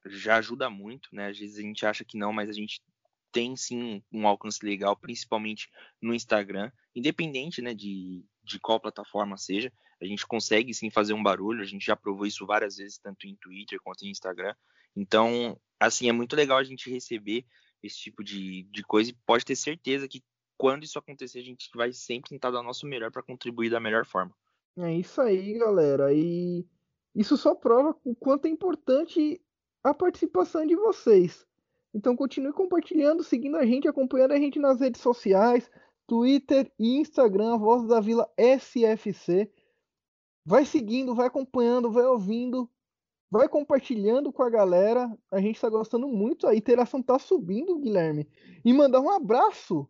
[0.06, 1.28] já ajuda muito, né?
[1.28, 2.82] Às vezes a gente acha que não, mas a gente
[3.30, 9.72] tem sim um alcance legal, principalmente no Instagram, independente né, de, de qual plataforma seja,
[10.00, 13.26] a gente consegue sim fazer um barulho, a gente já provou isso várias vezes, tanto
[13.26, 14.54] em Twitter quanto em Instagram.
[14.94, 17.46] Então, assim, é muito legal a gente receber
[17.82, 20.22] esse tipo de, de coisa e pode ter certeza que
[20.58, 23.80] quando isso acontecer, a gente vai sempre tentar dar o nosso melhor para contribuir da
[23.80, 24.32] melhor forma.
[24.76, 26.12] É isso aí, galera.
[26.12, 26.64] E
[27.14, 29.40] isso só prova o quanto é importante
[29.82, 31.46] a participação de vocês.
[31.94, 35.70] Então continue compartilhando, seguindo a gente, acompanhando a gente nas redes sociais,
[36.06, 39.50] Twitter e Instagram, Voz da Vila SFC.
[40.44, 42.68] Vai seguindo, vai acompanhando, vai ouvindo,
[43.30, 45.10] vai compartilhando com a galera.
[45.30, 48.28] A gente está gostando muito, a interação está subindo, Guilherme.
[48.64, 49.88] E mandar um abraço,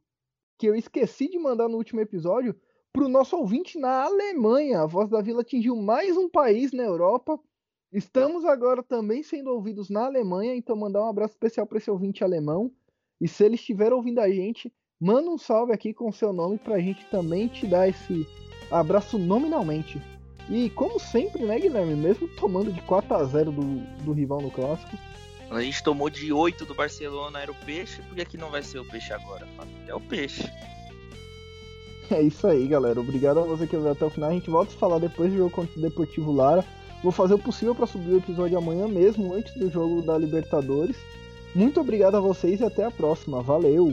[0.59, 2.55] que eu esqueci de mandar no último episódio,
[2.93, 4.83] para o nosso ouvinte na Alemanha.
[4.83, 7.41] A Voz da Vila atingiu mais um país na Europa
[7.93, 12.25] Estamos agora também sendo ouvidos na Alemanha, então mandar um abraço especial para esse ouvinte
[12.25, 12.73] alemão.
[13.21, 16.57] E se ele estiver ouvindo a gente, manda um salve aqui com o seu nome
[16.57, 18.27] para a gente também te dar esse
[18.71, 20.01] abraço nominalmente.
[20.49, 21.95] E como sempre, né, Guilherme?
[21.95, 23.63] Mesmo tomando de 4 a 0 do,
[24.05, 24.97] do rival no clássico.
[25.51, 28.79] A gente tomou de 8 do Barcelona, era o peixe, porque aqui não vai ser
[28.79, 29.47] o peixe agora,
[29.87, 30.51] É o peixe.
[32.11, 32.99] É isso aí, galera.
[32.99, 34.31] Obrigado a você que veio até o final.
[34.31, 36.65] A gente volta a falar depois do jogo contra o Deportivo Lara.
[37.03, 40.97] Vou fazer o possível para subir o episódio amanhã mesmo, antes do jogo da Libertadores.
[41.55, 43.43] Muito obrigado a vocês e até a próxima.
[43.43, 43.93] Valeu!